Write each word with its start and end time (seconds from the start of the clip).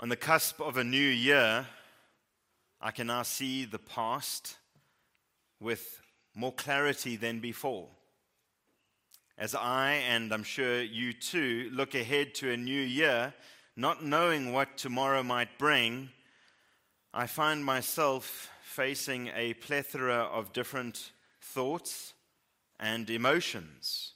On 0.00 0.08
the 0.08 0.16
cusp 0.16 0.60
of 0.60 0.76
a 0.76 0.82
new 0.82 0.98
year, 0.98 1.66
I 2.80 2.90
can 2.90 3.06
now 3.06 3.22
see 3.22 3.64
the 3.64 3.78
past 3.78 4.56
with 5.60 6.00
more 6.34 6.52
clarity 6.52 7.14
than 7.14 7.38
before. 7.38 7.86
As 9.38 9.54
I, 9.54 10.02
and 10.08 10.34
I'm 10.34 10.42
sure 10.42 10.82
you 10.82 11.12
too, 11.12 11.70
look 11.72 11.94
ahead 11.94 12.34
to 12.36 12.50
a 12.50 12.56
new 12.56 12.80
year, 12.80 13.34
not 13.76 14.04
knowing 14.04 14.52
what 14.52 14.76
tomorrow 14.76 15.22
might 15.22 15.58
bring, 15.58 16.10
I 17.12 17.28
find 17.28 17.64
myself 17.64 18.50
facing 18.64 19.28
a 19.28 19.54
plethora 19.54 20.24
of 20.24 20.52
different 20.52 21.12
thoughts 21.40 22.14
and 22.80 23.08
emotions. 23.08 24.14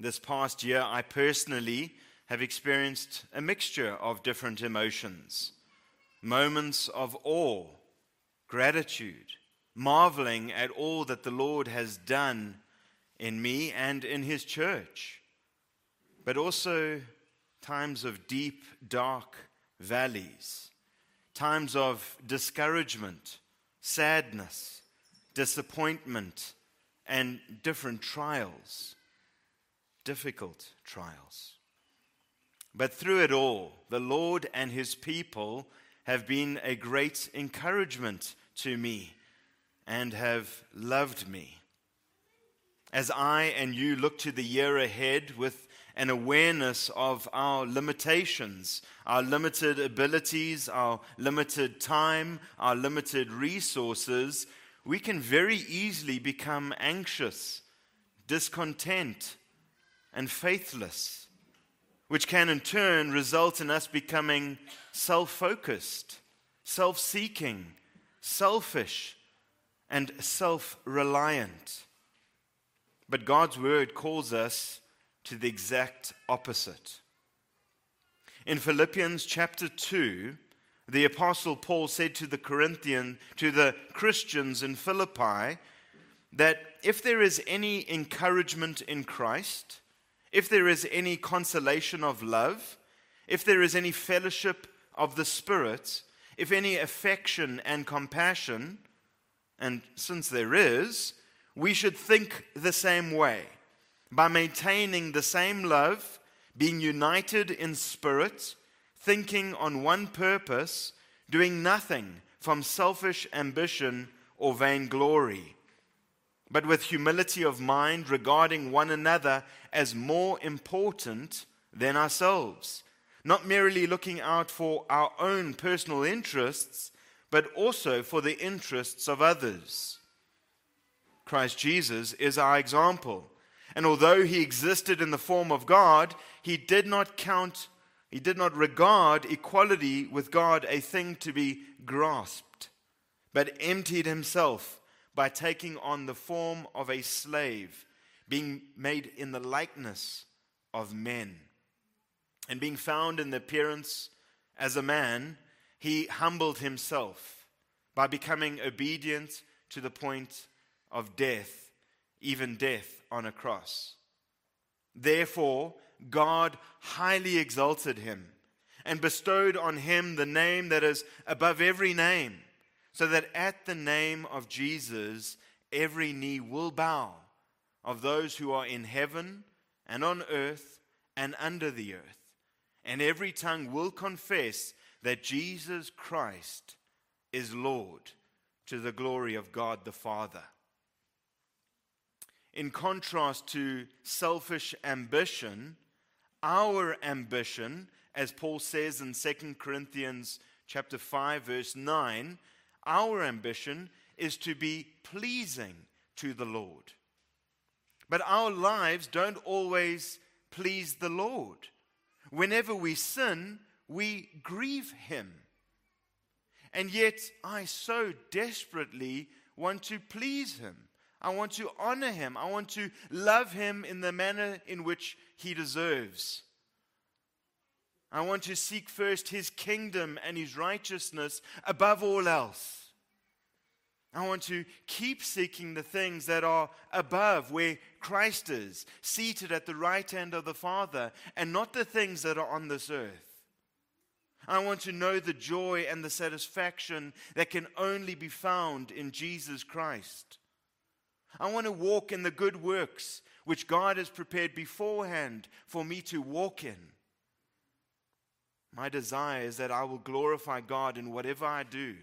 This 0.00 0.18
past 0.18 0.64
year, 0.64 0.82
I 0.84 1.02
personally 1.02 1.92
have 2.32 2.40
experienced 2.40 3.26
a 3.34 3.42
mixture 3.42 3.92
of 4.00 4.22
different 4.22 4.62
emotions 4.62 5.52
moments 6.22 6.88
of 6.88 7.14
awe, 7.24 7.66
gratitude, 8.48 9.26
marveling 9.74 10.50
at 10.50 10.70
all 10.70 11.04
that 11.04 11.24
the 11.24 11.30
Lord 11.30 11.68
has 11.68 11.98
done 11.98 12.56
in 13.18 13.42
me 13.42 13.70
and 13.72 14.02
in 14.02 14.22
His 14.22 14.44
church, 14.44 15.20
but 16.24 16.38
also 16.38 17.02
times 17.60 18.02
of 18.02 18.26
deep, 18.26 18.64
dark 18.88 19.36
valleys, 19.78 20.70
times 21.34 21.76
of 21.76 22.16
discouragement, 22.26 23.40
sadness, 23.82 24.80
disappointment, 25.34 26.54
and 27.04 27.40
different 27.62 28.00
trials, 28.00 28.94
difficult 30.02 30.70
trials. 30.82 31.56
But 32.74 32.94
through 32.94 33.22
it 33.22 33.32
all, 33.32 33.72
the 33.90 34.00
Lord 34.00 34.48
and 34.54 34.70
his 34.70 34.94
people 34.94 35.66
have 36.04 36.26
been 36.26 36.58
a 36.62 36.74
great 36.74 37.28
encouragement 37.34 38.34
to 38.56 38.76
me 38.76 39.12
and 39.86 40.14
have 40.14 40.64
loved 40.74 41.28
me. 41.28 41.58
As 42.92 43.10
I 43.10 43.44
and 43.56 43.74
you 43.74 43.96
look 43.96 44.18
to 44.18 44.32
the 44.32 44.42
year 44.42 44.78
ahead 44.78 45.36
with 45.36 45.68
an 45.96 46.08
awareness 46.08 46.90
of 46.96 47.28
our 47.32 47.66
limitations, 47.66 48.80
our 49.06 49.22
limited 49.22 49.78
abilities, 49.78 50.68
our 50.68 51.00
limited 51.18 51.80
time, 51.80 52.40
our 52.58 52.74
limited 52.74 53.30
resources, 53.30 54.46
we 54.84 54.98
can 54.98 55.20
very 55.20 55.56
easily 55.56 56.18
become 56.18 56.74
anxious, 56.78 57.60
discontent, 58.26 59.36
and 60.14 60.30
faithless 60.30 61.21
which 62.12 62.28
can 62.28 62.50
in 62.50 62.60
turn 62.60 63.10
result 63.10 63.58
in 63.58 63.70
us 63.70 63.86
becoming 63.86 64.58
self 64.92 65.30
focused, 65.30 66.18
self 66.62 66.98
seeking, 66.98 67.64
selfish, 68.20 69.16
and 69.88 70.12
self 70.20 70.76
reliant. 70.84 71.84
But 73.08 73.24
God's 73.24 73.58
word 73.58 73.94
calls 73.94 74.34
us 74.34 74.82
to 75.24 75.36
the 75.36 75.48
exact 75.48 76.12
opposite. 76.28 77.00
In 78.44 78.58
Philippians 78.58 79.24
chapter 79.24 79.70
2, 79.70 80.36
the 80.86 81.06
apostle 81.06 81.56
Paul 81.56 81.88
said 81.88 82.14
to 82.16 82.26
the 82.26 82.36
Corinthian 82.36 83.18
to 83.36 83.50
the 83.50 83.74
Christians 83.94 84.62
in 84.62 84.74
Philippi 84.74 85.56
that 86.34 86.58
if 86.82 87.02
there 87.02 87.22
is 87.22 87.42
any 87.46 87.90
encouragement 87.90 88.82
in 88.82 89.04
Christ, 89.04 89.78
if 90.32 90.48
there 90.48 90.66
is 90.66 90.88
any 90.90 91.16
consolation 91.16 92.02
of 92.02 92.22
love, 92.22 92.78
if 93.28 93.44
there 93.44 93.62
is 93.62 93.76
any 93.76 93.92
fellowship 93.92 94.66
of 94.94 95.14
the 95.14 95.24
Spirit, 95.24 96.02
if 96.36 96.50
any 96.50 96.76
affection 96.76 97.60
and 97.64 97.86
compassion, 97.86 98.78
and 99.58 99.82
since 99.94 100.28
there 100.28 100.54
is, 100.54 101.12
we 101.54 101.74
should 101.74 101.96
think 101.96 102.46
the 102.56 102.72
same 102.72 103.12
way. 103.12 103.42
By 104.10 104.28
maintaining 104.28 105.12
the 105.12 105.22
same 105.22 105.64
love, 105.64 106.18
being 106.56 106.80
united 106.80 107.50
in 107.50 107.74
spirit, 107.74 108.54
thinking 108.98 109.54
on 109.54 109.82
one 109.82 110.06
purpose, 110.06 110.92
doing 111.30 111.62
nothing 111.62 112.22
from 112.40 112.62
selfish 112.62 113.26
ambition 113.32 114.08
or 114.36 114.54
vainglory 114.54 115.54
but 116.52 116.66
with 116.66 116.82
humility 116.82 117.42
of 117.42 117.60
mind, 117.60 118.10
regarding 118.10 118.70
one 118.70 118.90
another 118.90 119.42
as 119.72 119.94
more 119.94 120.38
important 120.42 121.46
than 121.72 121.96
ourselves, 121.96 122.84
not 123.24 123.46
merely 123.46 123.86
looking 123.86 124.20
out 124.20 124.50
for 124.50 124.84
our 124.90 125.10
own 125.18 125.54
personal 125.54 126.04
interests, 126.04 126.90
but 127.30 127.50
also 127.54 128.02
for 128.02 128.20
the 128.20 128.38
interests 128.38 129.08
of 129.08 129.22
others. 129.22 129.98
Christ 131.24 131.56
Jesus 131.56 132.12
is 132.14 132.36
our 132.36 132.58
example. 132.58 133.30
And 133.74 133.86
although 133.86 134.22
he 134.22 134.42
existed 134.42 135.00
in 135.00 135.10
the 135.10 135.16
form 135.16 135.50
of 135.50 135.64
God, 135.64 136.14
he 136.42 136.58
did 136.58 136.86
not 136.86 137.16
count, 137.16 137.68
he 138.10 138.20
did 138.20 138.36
not 138.36 138.54
regard 138.54 139.24
equality 139.24 140.04
with 140.06 140.30
God 140.30 140.66
a 140.68 140.80
thing 140.80 141.16
to 141.16 141.32
be 141.32 141.62
grasped, 141.86 142.68
but 143.32 143.56
emptied 143.58 144.04
himself 144.04 144.81
by 145.14 145.28
taking 145.28 145.76
on 145.78 146.06
the 146.06 146.14
form 146.14 146.66
of 146.74 146.90
a 146.90 147.02
slave, 147.02 147.84
being 148.28 148.62
made 148.76 149.10
in 149.16 149.32
the 149.32 149.40
likeness 149.40 150.24
of 150.72 150.94
men. 150.94 151.36
And 152.48 152.60
being 152.60 152.76
found 152.76 153.20
in 153.20 153.30
the 153.30 153.36
appearance 153.36 154.10
as 154.56 154.76
a 154.76 154.82
man, 154.82 155.38
he 155.78 156.06
humbled 156.06 156.58
himself 156.58 157.46
by 157.94 158.06
becoming 158.06 158.60
obedient 158.60 159.42
to 159.70 159.80
the 159.80 159.90
point 159.90 160.46
of 160.90 161.16
death, 161.16 161.70
even 162.20 162.56
death 162.56 163.02
on 163.10 163.26
a 163.26 163.32
cross. 163.32 163.94
Therefore, 164.94 165.74
God 166.10 166.58
highly 166.80 167.38
exalted 167.38 167.98
him 167.98 168.28
and 168.84 169.00
bestowed 169.00 169.56
on 169.56 169.76
him 169.76 170.16
the 170.16 170.26
name 170.26 170.68
that 170.70 170.84
is 170.84 171.04
above 171.26 171.60
every 171.60 171.94
name 171.94 172.38
so 172.92 173.06
that 173.06 173.26
at 173.34 173.66
the 173.66 173.74
name 173.74 174.26
of 174.26 174.48
Jesus, 174.48 175.36
every 175.72 176.12
knee 176.12 176.40
will 176.40 176.70
bow 176.70 177.14
of 177.84 178.02
those 178.02 178.36
who 178.36 178.52
are 178.52 178.66
in 178.66 178.84
heaven 178.84 179.44
and 179.86 180.04
on 180.04 180.22
earth 180.30 180.80
and 181.16 181.34
under 181.38 181.70
the 181.70 181.94
earth, 181.94 182.18
and 182.84 183.02
every 183.02 183.32
tongue 183.32 183.72
will 183.72 183.90
confess 183.90 184.74
that 185.02 185.22
Jesus 185.22 185.90
Christ 185.90 186.76
is 187.32 187.54
Lord 187.54 188.12
to 188.66 188.78
the 188.78 188.92
glory 188.92 189.34
of 189.34 189.52
God 189.52 189.80
the 189.84 189.92
Father. 189.92 190.44
In 192.54 192.70
contrast 192.70 193.46
to 193.48 193.86
selfish 194.02 194.74
ambition, 194.84 195.76
our 196.42 196.96
ambition, 197.02 197.88
as 198.14 198.30
Paul 198.30 198.58
says 198.58 199.00
in 199.00 199.14
2 199.14 199.56
Corinthians 199.58 200.38
chapter 200.66 200.98
5 200.98 201.42
verse 201.42 201.74
9, 201.74 202.38
our 202.86 203.22
ambition 203.22 203.90
is 204.16 204.36
to 204.38 204.54
be 204.54 204.88
pleasing 205.02 205.74
to 206.16 206.34
the 206.34 206.44
Lord. 206.44 206.92
But 208.08 208.22
our 208.26 208.50
lives 208.50 209.06
don't 209.06 209.38
always 209.44 210.18
please 210.50 210.94
the 210.94 211.08
Lord. 211.08 211.68
Whenever 212.30 212.74
we 212.74 212.94
sin, 212.94 213.60
we 213.88 214.28
grieve 214.42 214.92
Him. 214.92 215.32
And 216.72 216.92
yet, 216.92 217.20
I 217.44 217.64
so 217.64 218.12
desperately 218.30 219.28
want 219.56 219.82
to 219.84 219.98
please 220.00 220.58
Him. 220.58 220.76
I 221.20 221.30
want 221.30 221.52
to 221.52 221.70
honor 221.78 222.10
Him. 222.10 222.36
I 222.36 222.50
want 222.50 222.68
to 222.70 222.90
love 223.10 223.52
Him 223.52 223.84
in 223.84 224.00
the 224.00 224.12
manner 224.12 224.58
in 224.66 224.84
which 224.84 225.16
He 225.36 225.54
deserves. 225.54 226.42
I 228.12 228.20
want 228.20 228.42
to 228.42 228.56
seek 228.56 228.90
first 228.90 229.28
his 229.28 229.48
kingdom 229.48 230.18
and 230.22 230.36
his 230.36 230.54
righteousness 230.54 231.40
above 231.64 232.02
all 232.02 232.28
else. 232.28 232.81
I 234.14 234.26
want 234.26 234.42
to 234.42 234.64
keep 234.86 235.22
seeking 235.22 235.72
the 235.72 235.82
things 235.82 236.26
that 236.26 236.44
are 236.44 236.68
above 236.92 237.50
where 237.50 237.78
Christ 238.00 238.50
is, 238.50 238.84
seated 239.00 239.52
at 239.52 239.64
the 239.64 239.74
right 239.74 240.10
hand 240.10 240.34
of 240.34 240.44
the 240.44 240.54
Father, 240.54 241.12
and 241.36 241.52
not 241.52 241.72
the 241.72 241.84
things 241.84 242.22
that 242.22 242.36
are 242.36 242.48
on 242.48 242.68
this 242.68 242.90
earth. 242.90 243.32
I 244.46 244.58
want 244.58 244.80
to 244.80 244.92
know 244.92 245.18
the 245.18 245.32
joy 245.32 245.86
and 245.88 246.04
the 246.04 246.10
satisfaction 246.10 247.14
that 247.34 247.50
can 247.50 247.66
only 247.78 248.14
be 248.14 248.28
found 248.28 248.90
in 248.90 249.12
Jesus 249.12 249.64
Christ. 249.64 250.38
I 251.40 251.50
want 251.50 251.66
to 251.66 251.72
walk 251.72 252.12
in 252.12 252.22
the 252.22 252.30
good 252.30 252.62
works 252.62 253.22
which 253.44 253.66
God 253.66 253.96
has 253.96 254.08
prepared 254.08 254.54
beforehand 254.54 255.48
for 255.66 255.84
me 255.84 256.02
to 256.02 256.20
walk 256.20 256.64
in. 256.64 256.76
My 258.74 258.88
desire 258.88 259.44
is 259.44 259.56
that 259.56 259.70
I 259.70 259.84
will 259.84 259.98
glorify 259.98 260.60
God 260.60 260.98
in 260.98 261.12
whatever 261.12 261.46
I 261.46 261.62
do, 261.62 261.96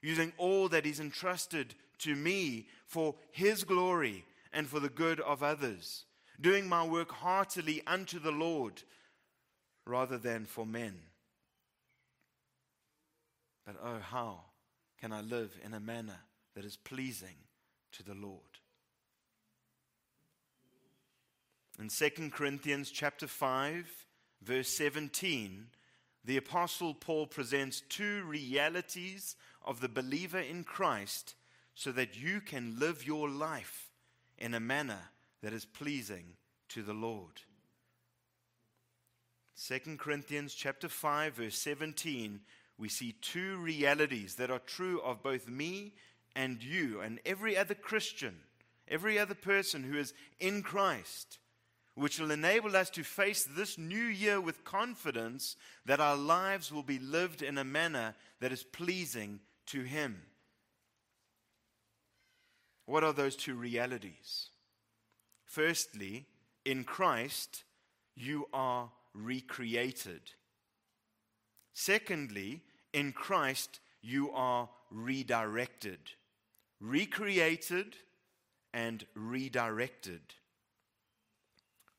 using 0.00 0.32
all 0.38 0.68
that 0.68 0.84
He's 0.84 1.00
entrusted 1.00 1.74
to 1.98 2.14
me 2.14 2.68
for 2.86 3.14
His 3.30 3.64
glory 3.64 4.24
and 4.52 4.66
for 4.66 4.80
the 4.80 4.88
good 4.88 5.20
of 5.20 5.42
others, 5.42 6.04
doing 6.40 6.68
my 6.68 6.86
work 6.86 7.10
heartily 7.10 7.82
unto 7.86 8.18
the 8.18 8.30
Lord 8.32 8.82
rather 9.84 10.18
than 10.18 10.44
for 10.44 10.66
men. 10.66 10.94
but 13.66 13.76
oh, 13.82 13.98
how 14.00 14.40
can 15.00 15.12
I 15.12 15.20
live 15.20 15.58
in 15.64 15.74
a 15.74 15.80
manner 15.80 16.20
that 16.54 16.64
is 16.64 16.76
pleasing 16.76 17.36
to 17.92 18.02
the 18.02 18.14
Lord? 18.14 18.40
In 21.78 21.88
2 21.88 22.30
Corinthians 22.30 22.90
chapter 22.90 23.26
5, 23.26 23.86
verse 24.42 24.68
17, 24.68 25.66
the 26.24 26.36
apostle 26.36 26.92
Paul 26.92 27.26
presents 27.26 27.82
two 27.88 28.24
realities 28.24 29.36
of 29.64 29.80
the 29.80 29.88
believer 29.88 30.40
in 30.40 30.64
Christ 30.64 31.34
so 31.74 31.92
that 31.92 32.16
you 32.16 32.40
can 32.40 32.78
live 32.78 33.06
your 33.06 33.28
life 33.28 33.90
in 34.36 34.54
a 34.54 34.60
manner 34.60 35.10
that 35.42 35.52
is 35.52 35.64
pleasing 35.64 36.36
to 36.70 36.82
the 36.82 36.92
Lord. 36.92 37.42
2 39.66 39.96
Corinthians 39.96 40.54
chapter 40.54 40.88
5 40.88 41.34
verse 41.34 41.58
17 41.58 42.40
we 42.78 42.88
see 42.88 43.12
two 43.20 43.56
realities 43.56 44.36
that 44.36 44.50
are 44.50 44.60
true 44.60 45.00
of 45.00 45.22
both 45.22 45.48
me 45.48 45.92
and 46.36 46.62
you 46.62 47.00
and 47.00 47.18
every 47.26 47.56
other 47.56 47.74
Christian, 47.74 48.36
every 48.86 49.18
other 49.18 49.34
person 49.34 49.82
who 49.82 49.98
is 49.98 50.14
in 50.38 50.62
Christ, 50.62 51.38
which 51.96 52.20
will 52.20 52.30
enable 52.30 52.76
us 52.76 52.88
to 52.90 53.02
face 53.02 53.44
this 53.44 53.76
new 53.76 54.04
year 54.04 54.40
with 54.40 54.64
confidence 54.64 55.56
that 55.84 55.98
our 55.98 56.16
lives 56.16 56.70
will 56.70 56.84
be 56.84 57.00
lived 57.00 57.42
in 57.42 57.58
a 57.58 57.64
manner 57.64 58.14
that 58.40 58.52
is 58.52 58.62
pleasing 58.62 59.40
to 59.68 59.82
Him. 59.82 60.22
What 62.86 63.04
are 63.04 63.12
those 63.12 63.36
two 63.36 63.54
realities? 63.54 64.48
Firstly, 65.44 66.26
in 66.64 66.84
Christ, 66.84 67.64
you 68.14 68.46
are 68.52 68.90
recreated. 69.14 70.20
Secondly, 71.74 72.62
in 72.92 73.12
Christ, 73.12 73.80
you 74.02 74.30
are 74.32 74.68
redirected. 74.90 75.98
Recreated 76.80 77.96
and 78.72 79.04
redirected. 79.14 80.20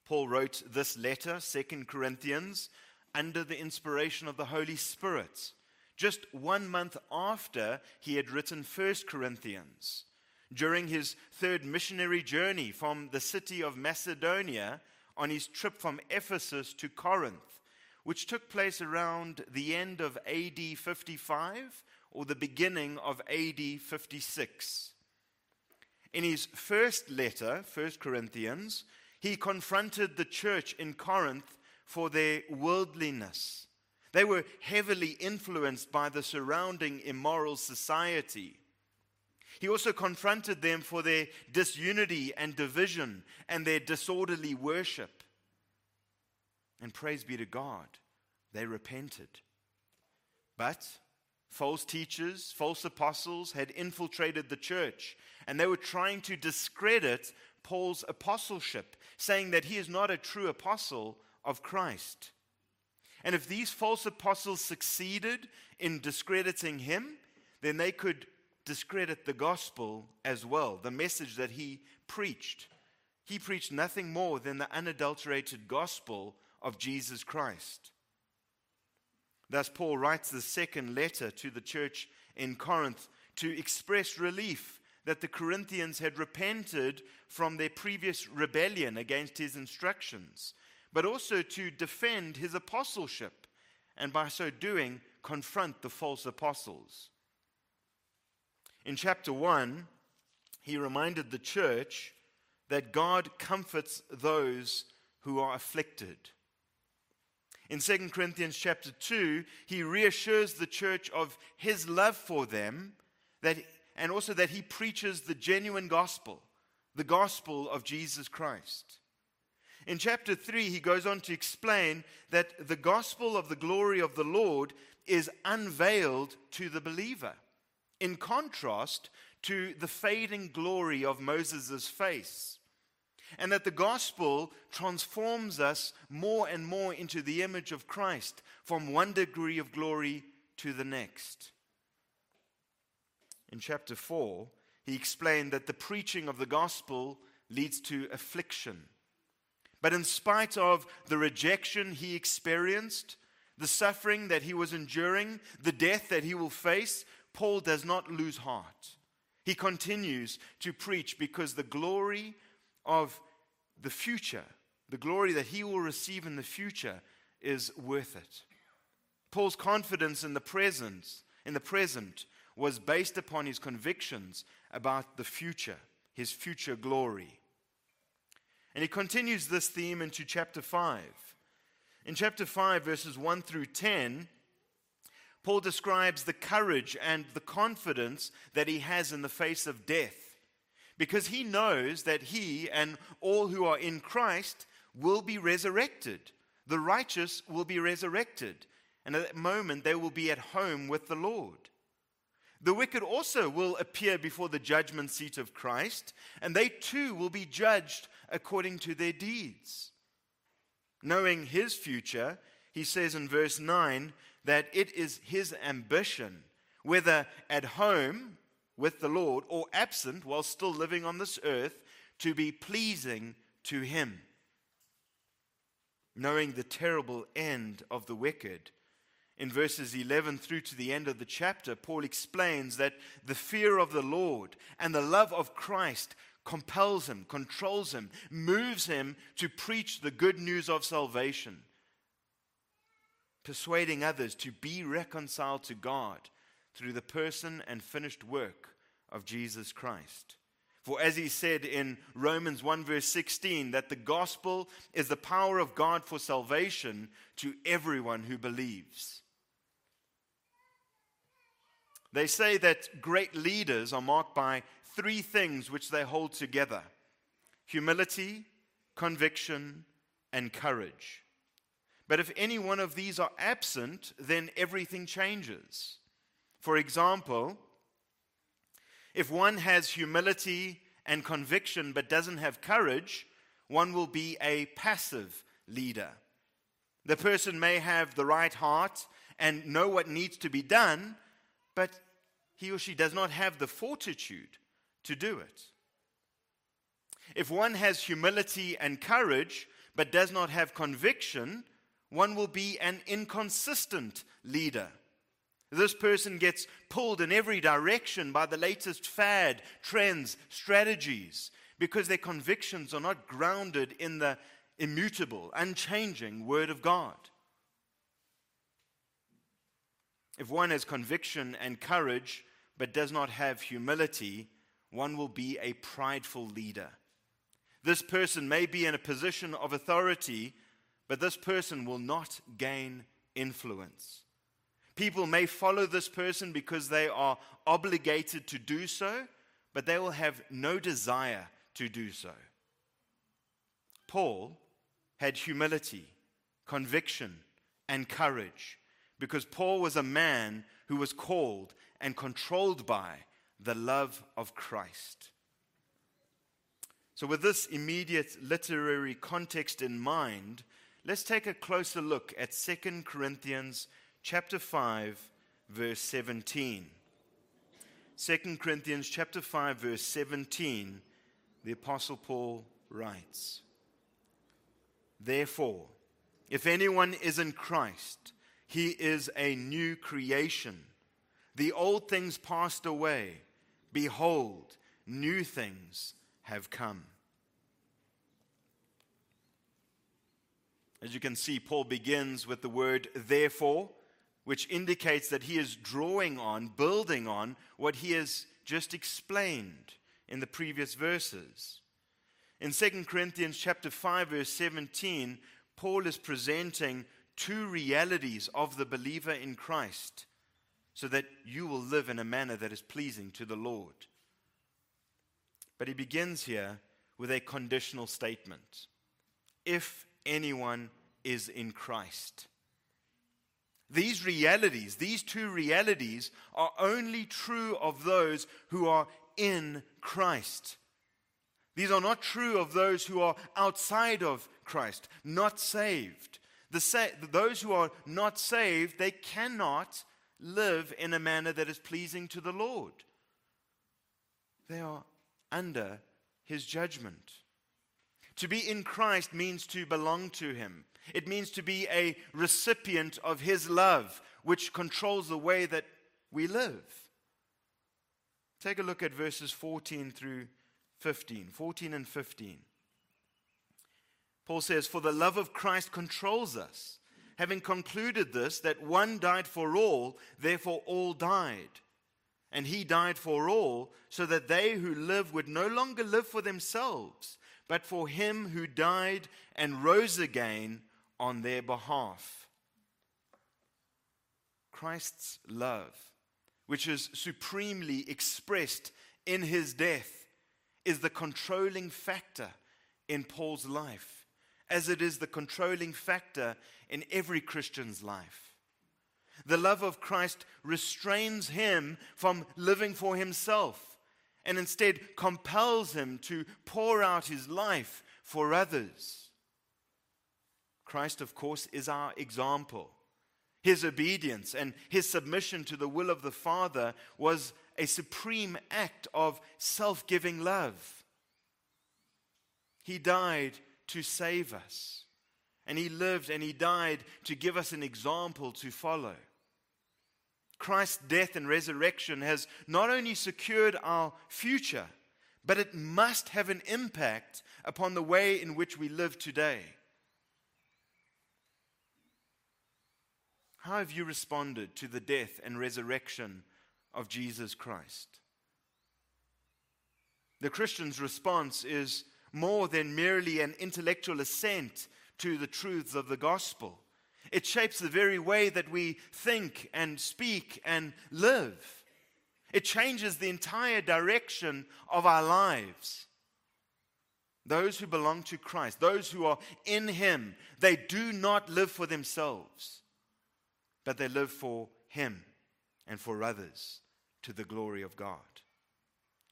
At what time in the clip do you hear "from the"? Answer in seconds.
12.71-13.19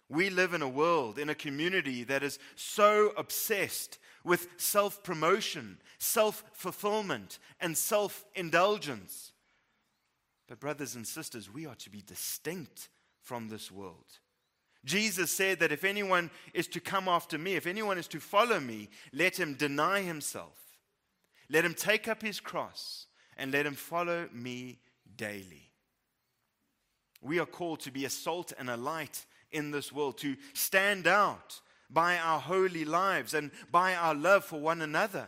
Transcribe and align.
We 0.10 0.30
live 0.30 0.54
in 0.54 0.62
a 0.62 0.70
world, 0.70 1.20
in 1.20 1.30
a 1.30 1.36
community 1.36 2.04
that 2.06 2.24
is 2.24 2.40
so 2.56 3.12
obsessed 3.18 4.00
with 4.24 4.48
self 4.58 5.04
promotion, 5.04 5.80
self 6.00 6.44
fulfillment, 6.54 7.40
and 7.60 7.78
self 7.78 8.26
indulgence. 8.36 9.34
But, 10.48 10.60
brothers 10.60 10.96
and 10.96 11.06
sisters, 11.06 11.54
we 11.54 11.66
are 11.66 11.76
to 11.76 11.90
be 11.90 12.02
distinct 12.02 12.90
from 13.22 13.50
this 13.50 13.70
world. 13.70 14.20
Jesus 14.86 15.30
said 15.30 15.60
that 15.60 15.74
if 15.74 15.84
anyone 15.84 16.32
is 16.54 16.68
to 16.68 16.80
come 16.80 17.10
after 17.10 17.38
me, 17.38 17.56
if 17.56 17.68
anyone 17.68 17.98
is 17.98 18.08
to 18.08 18.22
follow 18.22 18.60
me, 18.60 18.90
let 19.12 19.38
him 19.38 19.56
deny 19.56 20.02
himself. 20.02 20.58
Let 21.50 21.66
him 21.66 21.74
take 21.74 22.08
up 22.08 22.22
his 22.22 22.40
cross 22.40 23.08
and 23.36 23.52
let 23.52 23.66
him 23.66 23.74
follow 23.74 24.30
me 24.32 24.80
daily. 25.18 25.72
We 27.22 27.40
are 27.40 27.46
called 27.46 27.82
to 27.82 27.92
be 27.92 28.06
a 28.06 28.10
salt 28.10 28.54
and 28.58 28.70
a 28.70 28.78
light 28.78 29.26
in 29.52 29.72
this 29.72 29.92
world, 29.92 30.18
to 30.20 30.36
stand 30.54 31.08
out 31.08 31.62
by 31.90 32.18
our 32.18 32.40
holy 32.40 32.86
lives 32.86 33.34
and 33.34 33.52
by 33.72 33.96
our 33.96 34.14
love 34.14 34.44
for 34.44 34.60
one 34.60 34.82
another. 34.82 35.28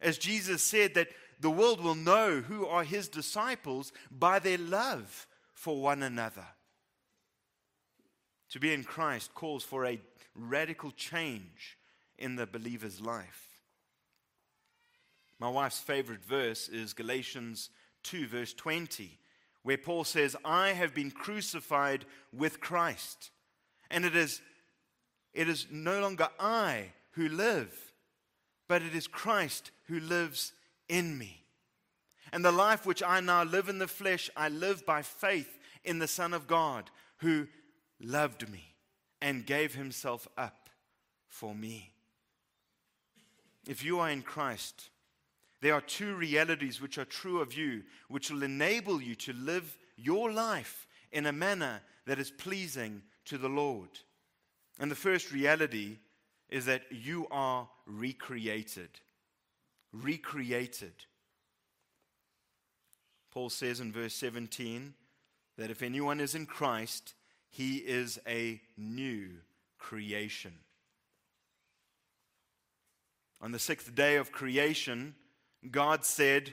As 0.00 0.18
Jesus 0.18 0.62
said, 0.62 0.94
that 0.94 1.08
the 1.40 1.50
world 1.50 1.80
will 1.80 1.94
know 1.94 2.40
who 2.40 2.66
are 2.66 2.84
his 2.84 3.08
disciples 3.08 3.92
by 4.10 4.38
their 4.38 4.58
love 4.58 5.26
for 5.52 5.80
one 5.80 6.02
another. 6.02 6.46
To 8.50 8.60
be 8.60 8.72
in 8.72 8.84
Christ 8.84 9.34
calls 9.34 9.64
for 9.64 9.84
a 9.84 10.00
radical 10.34 10.90
change 10.92 11.76
in 12.18 12.36
the 12.36 12.46
believer's 12.46 13.00
life. 13.00 13.48
My 15.38 15.48
wife's 15.48 15.80
favorite 15.80 16.24
verse 16.24 16.68
is 16.68 16.94
Galatians 16.94 17.70
2, 18.04 18.26
verse 18.26 18.54
20, 18.54 19.18
where 19.62 19.76
Paul 19.76 20.04
says, 20.04 20.36
I 20.44 20.68
have 20.68 20.94
been 20.94 21.10
crucified 21.10 22.06
with 22.32 22.60
Christ. 22.60 23.30
And 23.90 24.04
it 24.04 24.16
is, 24.16 24.40
it 25.34 25.48
is 25.48 25.66
no 25.70 26.00
longer 26.00 26.28
I 26.38 26.92
who 27.12 27.28
live, 27.28 27.92
but 28.68 28.82
it 28.82 28.94
is 28.94 29.06
Christ 29.06 29.70
who 29.86 30.00
lives 30.00 30.52
in 30.88 31.16
me. 31.16 31.42
And 32.32 32.44
the 32.44 32.52
life 32.52 32.84
which 32.84 33.02
I 33.02 33.20
now 33.20 33.44
live 33.44 33.68
in 33.68 33.78
the 33.78 33.88
flesh, 33.88 34.28
I 34.36 34.48
live 34.48 34.84
by 34.84 35.02
faith 35.02 35.58
in 35.84 35.98
the 35.98 36.08
Son 36.08 36.34
of 36.34 36.46
God 36.46 36.90
who 37.18 37.46
loved 38.00 38.50
me 38.50 38.74
and 39.22 39.46
gave 39.46 39.74
himself 39.74 40.26
up 40.36 40.68
for 41.28 41.54
me. 41.54 41.92
If 43.66 43.84
you 43.84 44.00
are 44.00 44.10
in 44.10 44.22
Christ, 44.22 44.90
there 45.60 45.74
are 45.74 45.80
two 45.80 46.14
realities 46.14 46.80
which 46.80 46.98
are 46.98 47.04
true 47.04 47.40
of 47.40 47.54
you, 47.54 47.82
which 48.08 48.30
will 48.30 48.42
enable 48.42 49.00
you 49.00 49.14
to 49.16 49.32
live 49.32 49.76
your 49.96 50.30
life 50.30 50.86
in 51.12 51.26
a 51.26 51.32
manner 51.32 51.80
that 52.06 52.18
is 52.18 52.30
pleasing 52.30 53.02
to 53.26 53.38
the 53.38 53.48
Lord. 53.48 53.88
And 54.78 54.90
the 54.90 54.96
first 54.96 55.32
reality 55.32 55.98
is 56.48 56.66
that 56.66 56.82
you 56.90 57.26
are 57.30 57.68
recreated. 57.86 58.88
Recreated. 59.92 60.94
Paul 63.32 63.50
says 63.50 63.80
in 63.80 63.92
verse 63.92 64.14
17 64.14 64.94
that 65.58 65.70
if 65.70 65.82
anyone 65.82 66.20
is 66.20 66.34
in 66.34 66.46
Christ, 66.46 67.14
he 67.50 67.76
is 67.76 68.18
a 68.26 68.60
new 68.76 69.30
creation. 69.78 70.52
On 73.40 73.52
the 73.52 73.58
sixth 73.58 73.94
day 73.94 74.16
of 74.16 74.32
creation, 74.32 75.14
God 75.70 76.04
said, 76.04 76.52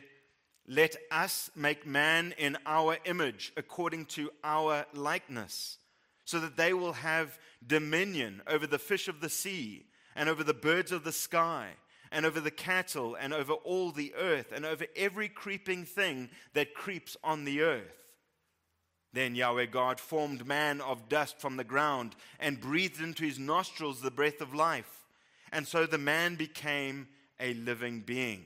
Let 0.67 0.95
us 1.11 1.49
make 1.55 1.85
man 1.85 2.33
in 2.37 2.57
our 2.65 2.97
image, 3.05 3.53
according 3.55 4.05
to 4.07 4.31
our 4.43 4.85
likeness 4.93 5.77
so 6.25 6.39
that 6.39 6.57
they 6.57 6.73
will 6.73 6.93
have 6.93 7.37
dominion 7.65 8.41
over 8.47 8.67
the 8.67 8.79
fish 8.79 9.07
of 9.07 9.21
the 9.21 9.29
sea, 9.29 9.85
and 10.15 10.29
over 10.29 10.43
the 10.43 10.53
birds 10.53 10.91
of 10.91 11.03
the 11.03 11.11
sky, 11.11 11.69
and 12.11 12.25
over 12.25 12.39
the 12.39 12.51
cattle, 12.51 13.15
and 13.15 13.33
over 13.33 13.53
all 13.53 13.91
the 13.91 14.13
earth, 14.15 14.51
and 14.53 14.65
over 14.65 14.85
every 14.95 15.27
creeping 15.27 15.85
thing 15.85 16.29
that 16.53 16.75
creeps 16.75 17.17
on 17.23 17.45
the 17.45 17.61
earth. 17.61 18.03
Then 19.11 19.35
Yahweh 19.35 19.67
God 19.67 19.99
formed 19.99 20.47
man 20.47 20.81
of 20.81 21.09
dust 21.09 21.39
from 21.39 21.57
the 21.57 21.63
ground, 21.63 22.15
and 22.39 22.59
breathed 22.59 23.01
into 23.01 23.25
his 23.25 23.39
nostrils 23.39 24.01
the 24.01 24.11
breath 24.11 24.41
of 24.41 24.53
life. 24.53 25.05
And 25.51 25.67
so 25.67 25.85
the 25.85 25.99
man 25.99 26.35
became 26.35 27.07
a 27.39 27.53
living 27.53 28.01
being. 28.01 28.45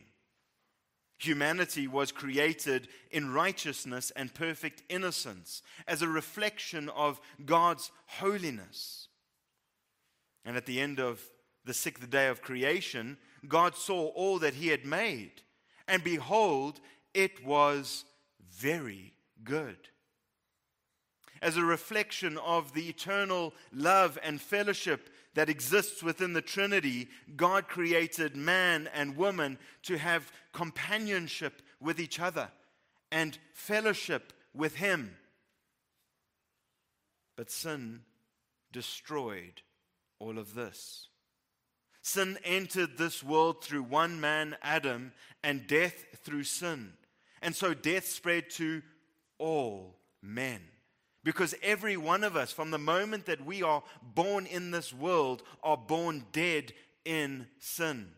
Humanity 1.18 1.88
was 1.88 2.12
created 2.12 2.88
in 3.10 3.34
righteousness 3.34 4.12
and 4.16 4.34
perfect 4.34 4.84
innocence 4.88 5.64
as 5.88 6.02
a 6.02 6.08
reflection 6.08 6.90
of 6.90 7.20
God's 7.46 7.92
holiness. 8.06 9.08
And 10.46 10.56
at 10.56 10.66
the 10.68 10.80
end 10.80 11.00
of 11.00 11.22
the 11.66 11.74
sixth 11.74 12.10
day 12.10 12.28
of 12.28 12.42
creation, 12.42 13.18
God 13.48 13.76
saw 13.76 14.08
all 14.10 14.40
that 14.40 14.54
He 14.54 14.68
had 14.68 14.86
made, 14.86 15.42
and 15.88 16.04
behold, 16.04 16.80
it 17.14 17.44
was 17.46 18.06
very 18.50 19.14
good. 19.44 19.78
As 21.42 21.58
a 21.58 21.64
reflection 21.64 22.38
of 22.38 22.74
the 22.74 22.90
eternal 22.90 23.54
love 23.72 24.18
and 24.24 24.40
fellowship 24.42 25.10
that 25.38 25.50
exists 25.50 26.02
within 26.02 26.34
the 26.34 26.42
Trinity, 26.42 27.08
God 27.36 27.68
created 27.68 28.36
man 28.36 28.90
and 28.92 29.16
woman 29.16 29.60
to 29.84 29.96
have 29.96 30.32
companionship 30.52 31.62
with 31.80 32.00
each 32.00 32.20
other 32.20 32.50
and 33.12 33.38
fellowship 33.54 34.34
with 34.56 34.78
Him. 34.78 35.16
But 37.36 37.52
sin 37.52 38.02
destroyed 38.72 39.62
all 40.18 40.40
of 40.40 40.56
this. 40.56 41.10
Sin 42.02 42.40
entered 42.44 42.98
this 42.98 43.24
world 43.24 43.64
through 43.64 43.84
one 43.84 44.20
man, 44.20 44.58
Adam, 44.64 45.12
and 45.44 45.68
death 45.68 46.04
through 46.24 46.46
sin. 46.46 46.94
And 47.44 47.56
so 47.56 47.76
death 47.76 48.08
spread 48.08 48.50
to 48.56 48.82
all 49.38 50.00
men. 50.20 50.62
Because 51.28 51.54
every 51.62 51.98
one 51.98 52.24
of 52.24 52.38
us, 52.38 52.54
from 52.54 52.72
the 52.72 52.78
moment 52.78 53.26
that 53.26 53.46
we 53.46 53.62
are 53.62 53.84
born 54.02 54.46
in 54.46 54.72
this 54.72 54.94
world, 54.94 55.44
are 55.62 55.76
born 55.76 56.24
dead 56.32 56.72
in 57.04 57.48
sin. 57.60 58.12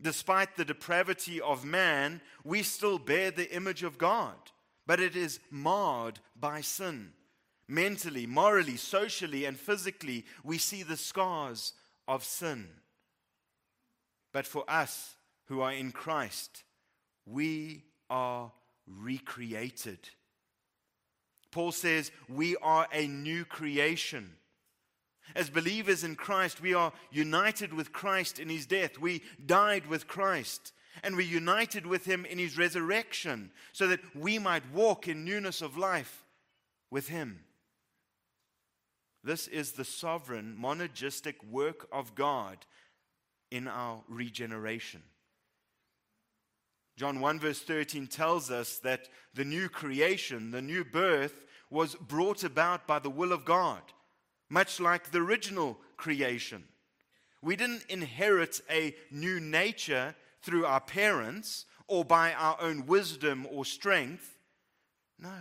Despite 0.00 0.56
the 0.56 0.64
depravity 0.64 1.40
of 1.40 1.64
man, 1.64 2.20
we 2.44 2.62
still 2.62 3.00
bear 3.00 3.32
the 3.32 3.52
image 3.52 3.82
of 3.82 3.98
God, 3.98 4.36
but 4.86 5.00
it 5.00 5.16
is 5.16 5.40
marred 5.50 6.20
by 6.38 6.60
sin. 6.60 7.10
Mentally, 7.66 8.26
morally, 8.26 8.76
socially, 8.76 9.44
and 9.44 9.58
physically, 9.58 10.24
we 10.44 10.58
see 10.58 10.84
the 10.84 10.96
scars 10.96 11.72
of 12.06 12.22
sin. 12.22 12.68
But 14.32 14.46
for 14.46 14.62
us 14.68 15.16
who 15.46 15.62
are 15.62 15.72
in 15.72 15.90
Christ, 15.90 16.62
we 17.26 17.82
are 18.08 18.52
recreated. 18.86 20.10
Paul 21.56 21.72
says 21.72 22.10
we 22.28 22.54
are 22.56 22.86
a 22.92 23.06
new 23.06 23.46
creation. 23.46 24.36
As 25.34 25.48
believers 25.48 26.04
in 26.04 26.14
Christ, 26.14 26.60
we 26.60 26.74
are 26.74 26.92
united 27.10 27.72
with 27.72 27.94
Christ 27.94 28.38
in 28.38 28.50
his 28.50 28.66
death. 28.66 28.98
We 28.98 29.22
died 29.46 29.86
with 29.86 30.06
Christ. 30.06 30.74
And 31.02 31.16
we're 31.16 31.22
united 31.22 31.86
with 31.86 32.04
him 32.04 32.26
in 32.26 32.38
his 32.38 32.58
resurrection 32.58 33.52
so 33.72 33.86
that 33.86 34.00
we 34.14 34.38
might 34.38 34.70
walk 34.70 35.08
in 35.08 35.24
newness 35.24 35.62
of 35.62 35.78
life 35.78 36.26
with 36.90 37.08
him. 37.08 37.40
This 39.24 39.48
is 39.48 39.72
the 39.72 39.84
sovereign, 39.84 40.58
monergistic 40.60 41.36
work 41.50 41.88
of 41.90 42.14
God 42.14 42.66
in 43.50 43.66
our 43.66 44.02
regeneration. 44.10 45.02
John 46.98 47.20
1, 47.20 47.40
verse 47.40 47.60
13 47.60 48.08
tells 48.08 48.50
us 48.50 48.78
that 48.78 49.08
the 49.32 49.44
new 49.44 49.70
creation, 49.70 50.50
the 50.50 50.62
new 50.62 50.84
birth, 50.84 51.45
was 51.70 51.94
brought 51.94 52.44
about 52.44 52.86
by 52.86 52.98
the 52.98 53.10
will 53.10 53.32
of 53.32 53.44
God, 53.44 53.82
much 54.48 54.80
like 54.80 55.10
the 55.10 55.18
original 55.18 55.78
creation. 55.96 56.64
We 57.42 57.56
didn't 57.56 57.86
inherit 57.88 58.60
a 58.70 58.94
new 59.10 59.40
nature 59.40 60.14
through 60.42 60.66
our 60.66 60.80
parents 60.80 61.66
or 61.88 62.04
by 62.04 62.32
our 62.32 62.56
own 62.60 62.86
wisdom 62.86 63.46
or 63.50 63.64
strength. 63.64 64.38
No, 65.18 65.38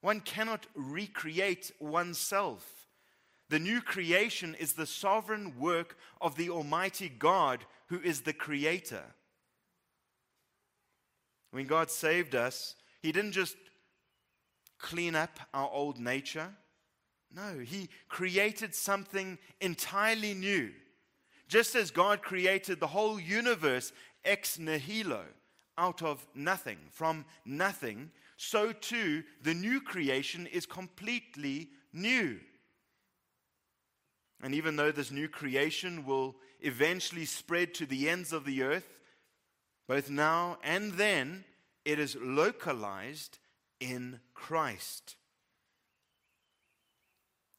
one 0.00 0.20
cannot 0.20 0.66
recreate 0.74 1.72
oneself. 1.80 2.88
The 3.48 3.58
new 3.58 3.80
creation 3.80 4.56
is 4.58 4.72
the 4.72 4.86
sovereign 4.86 5.58
work 5.58 5.96
of 6.20 6.36
the 6.36 6.50
Almighty 6.50 7.08
God 7.08 7.64
who 7.88 8.00
is 8.00 8.22
the 8.22 8.32
creator. 8.32 9.04
When 11.50 11.66
God 11.66 11.90
saved 11.90 12.34
us, 12.34 12.74
He 13.02 13.12
didn't 13.12 13.32
just 13.32 13.56
clean 14.82 15.14
up 15.14 15.40
our 15.54 15.70
old 15.70 15.98
nature. 15.98 16.50
No, 17.34 17.60
He 17.60 17.88
created 18.08 18.74
something 18.74 19.38
entirely 19.60 20.34
new. 20.34 20.72
Just 21.48 21.74
as 21.74 21.90
God 21.90 22.22
created 22.22 22.80
the 22.80 22.86
whole 22.88 23.18
universe 23.18 23.92
ex 24.24 24.58
nihilo, 24.58 25.24
out 25.78 26.02
of 26.02 26.26
nothing, 26.34 26.78
from 26.90 27.24
nothing, 27.46 28.10
so 28.36 28.72
too 28.72 29.22
the 29.42 29.54
new 29.54 29.80
creation 29.80 30.46
is 30.46 30.66
completely 30.66 31.70
new. 31.92 32.38
And 34.42 34.54
even 34.54 34.76
though 34.76 34.92
this 34.92 35.10
new 35.10 35.28
creation 35.28 36.04
will 36.04 36.36
eventually 36.60 37.24
spread 37.24 37.74
to 37.74 37.86
the 37.86 38.08
ends 38.08 38.32
of 38.32 38.44
the 38.44 38.62
earth, 38.62 39.00
both 39.88 40.10
now 40.10 40.58
and 40.62 40.92
then, 40.92 41.44
it 41.84 41.98
is 41.98 42.16
localized 42.20 43.38
in 43.82 44.20
Christ. 44.32 45.16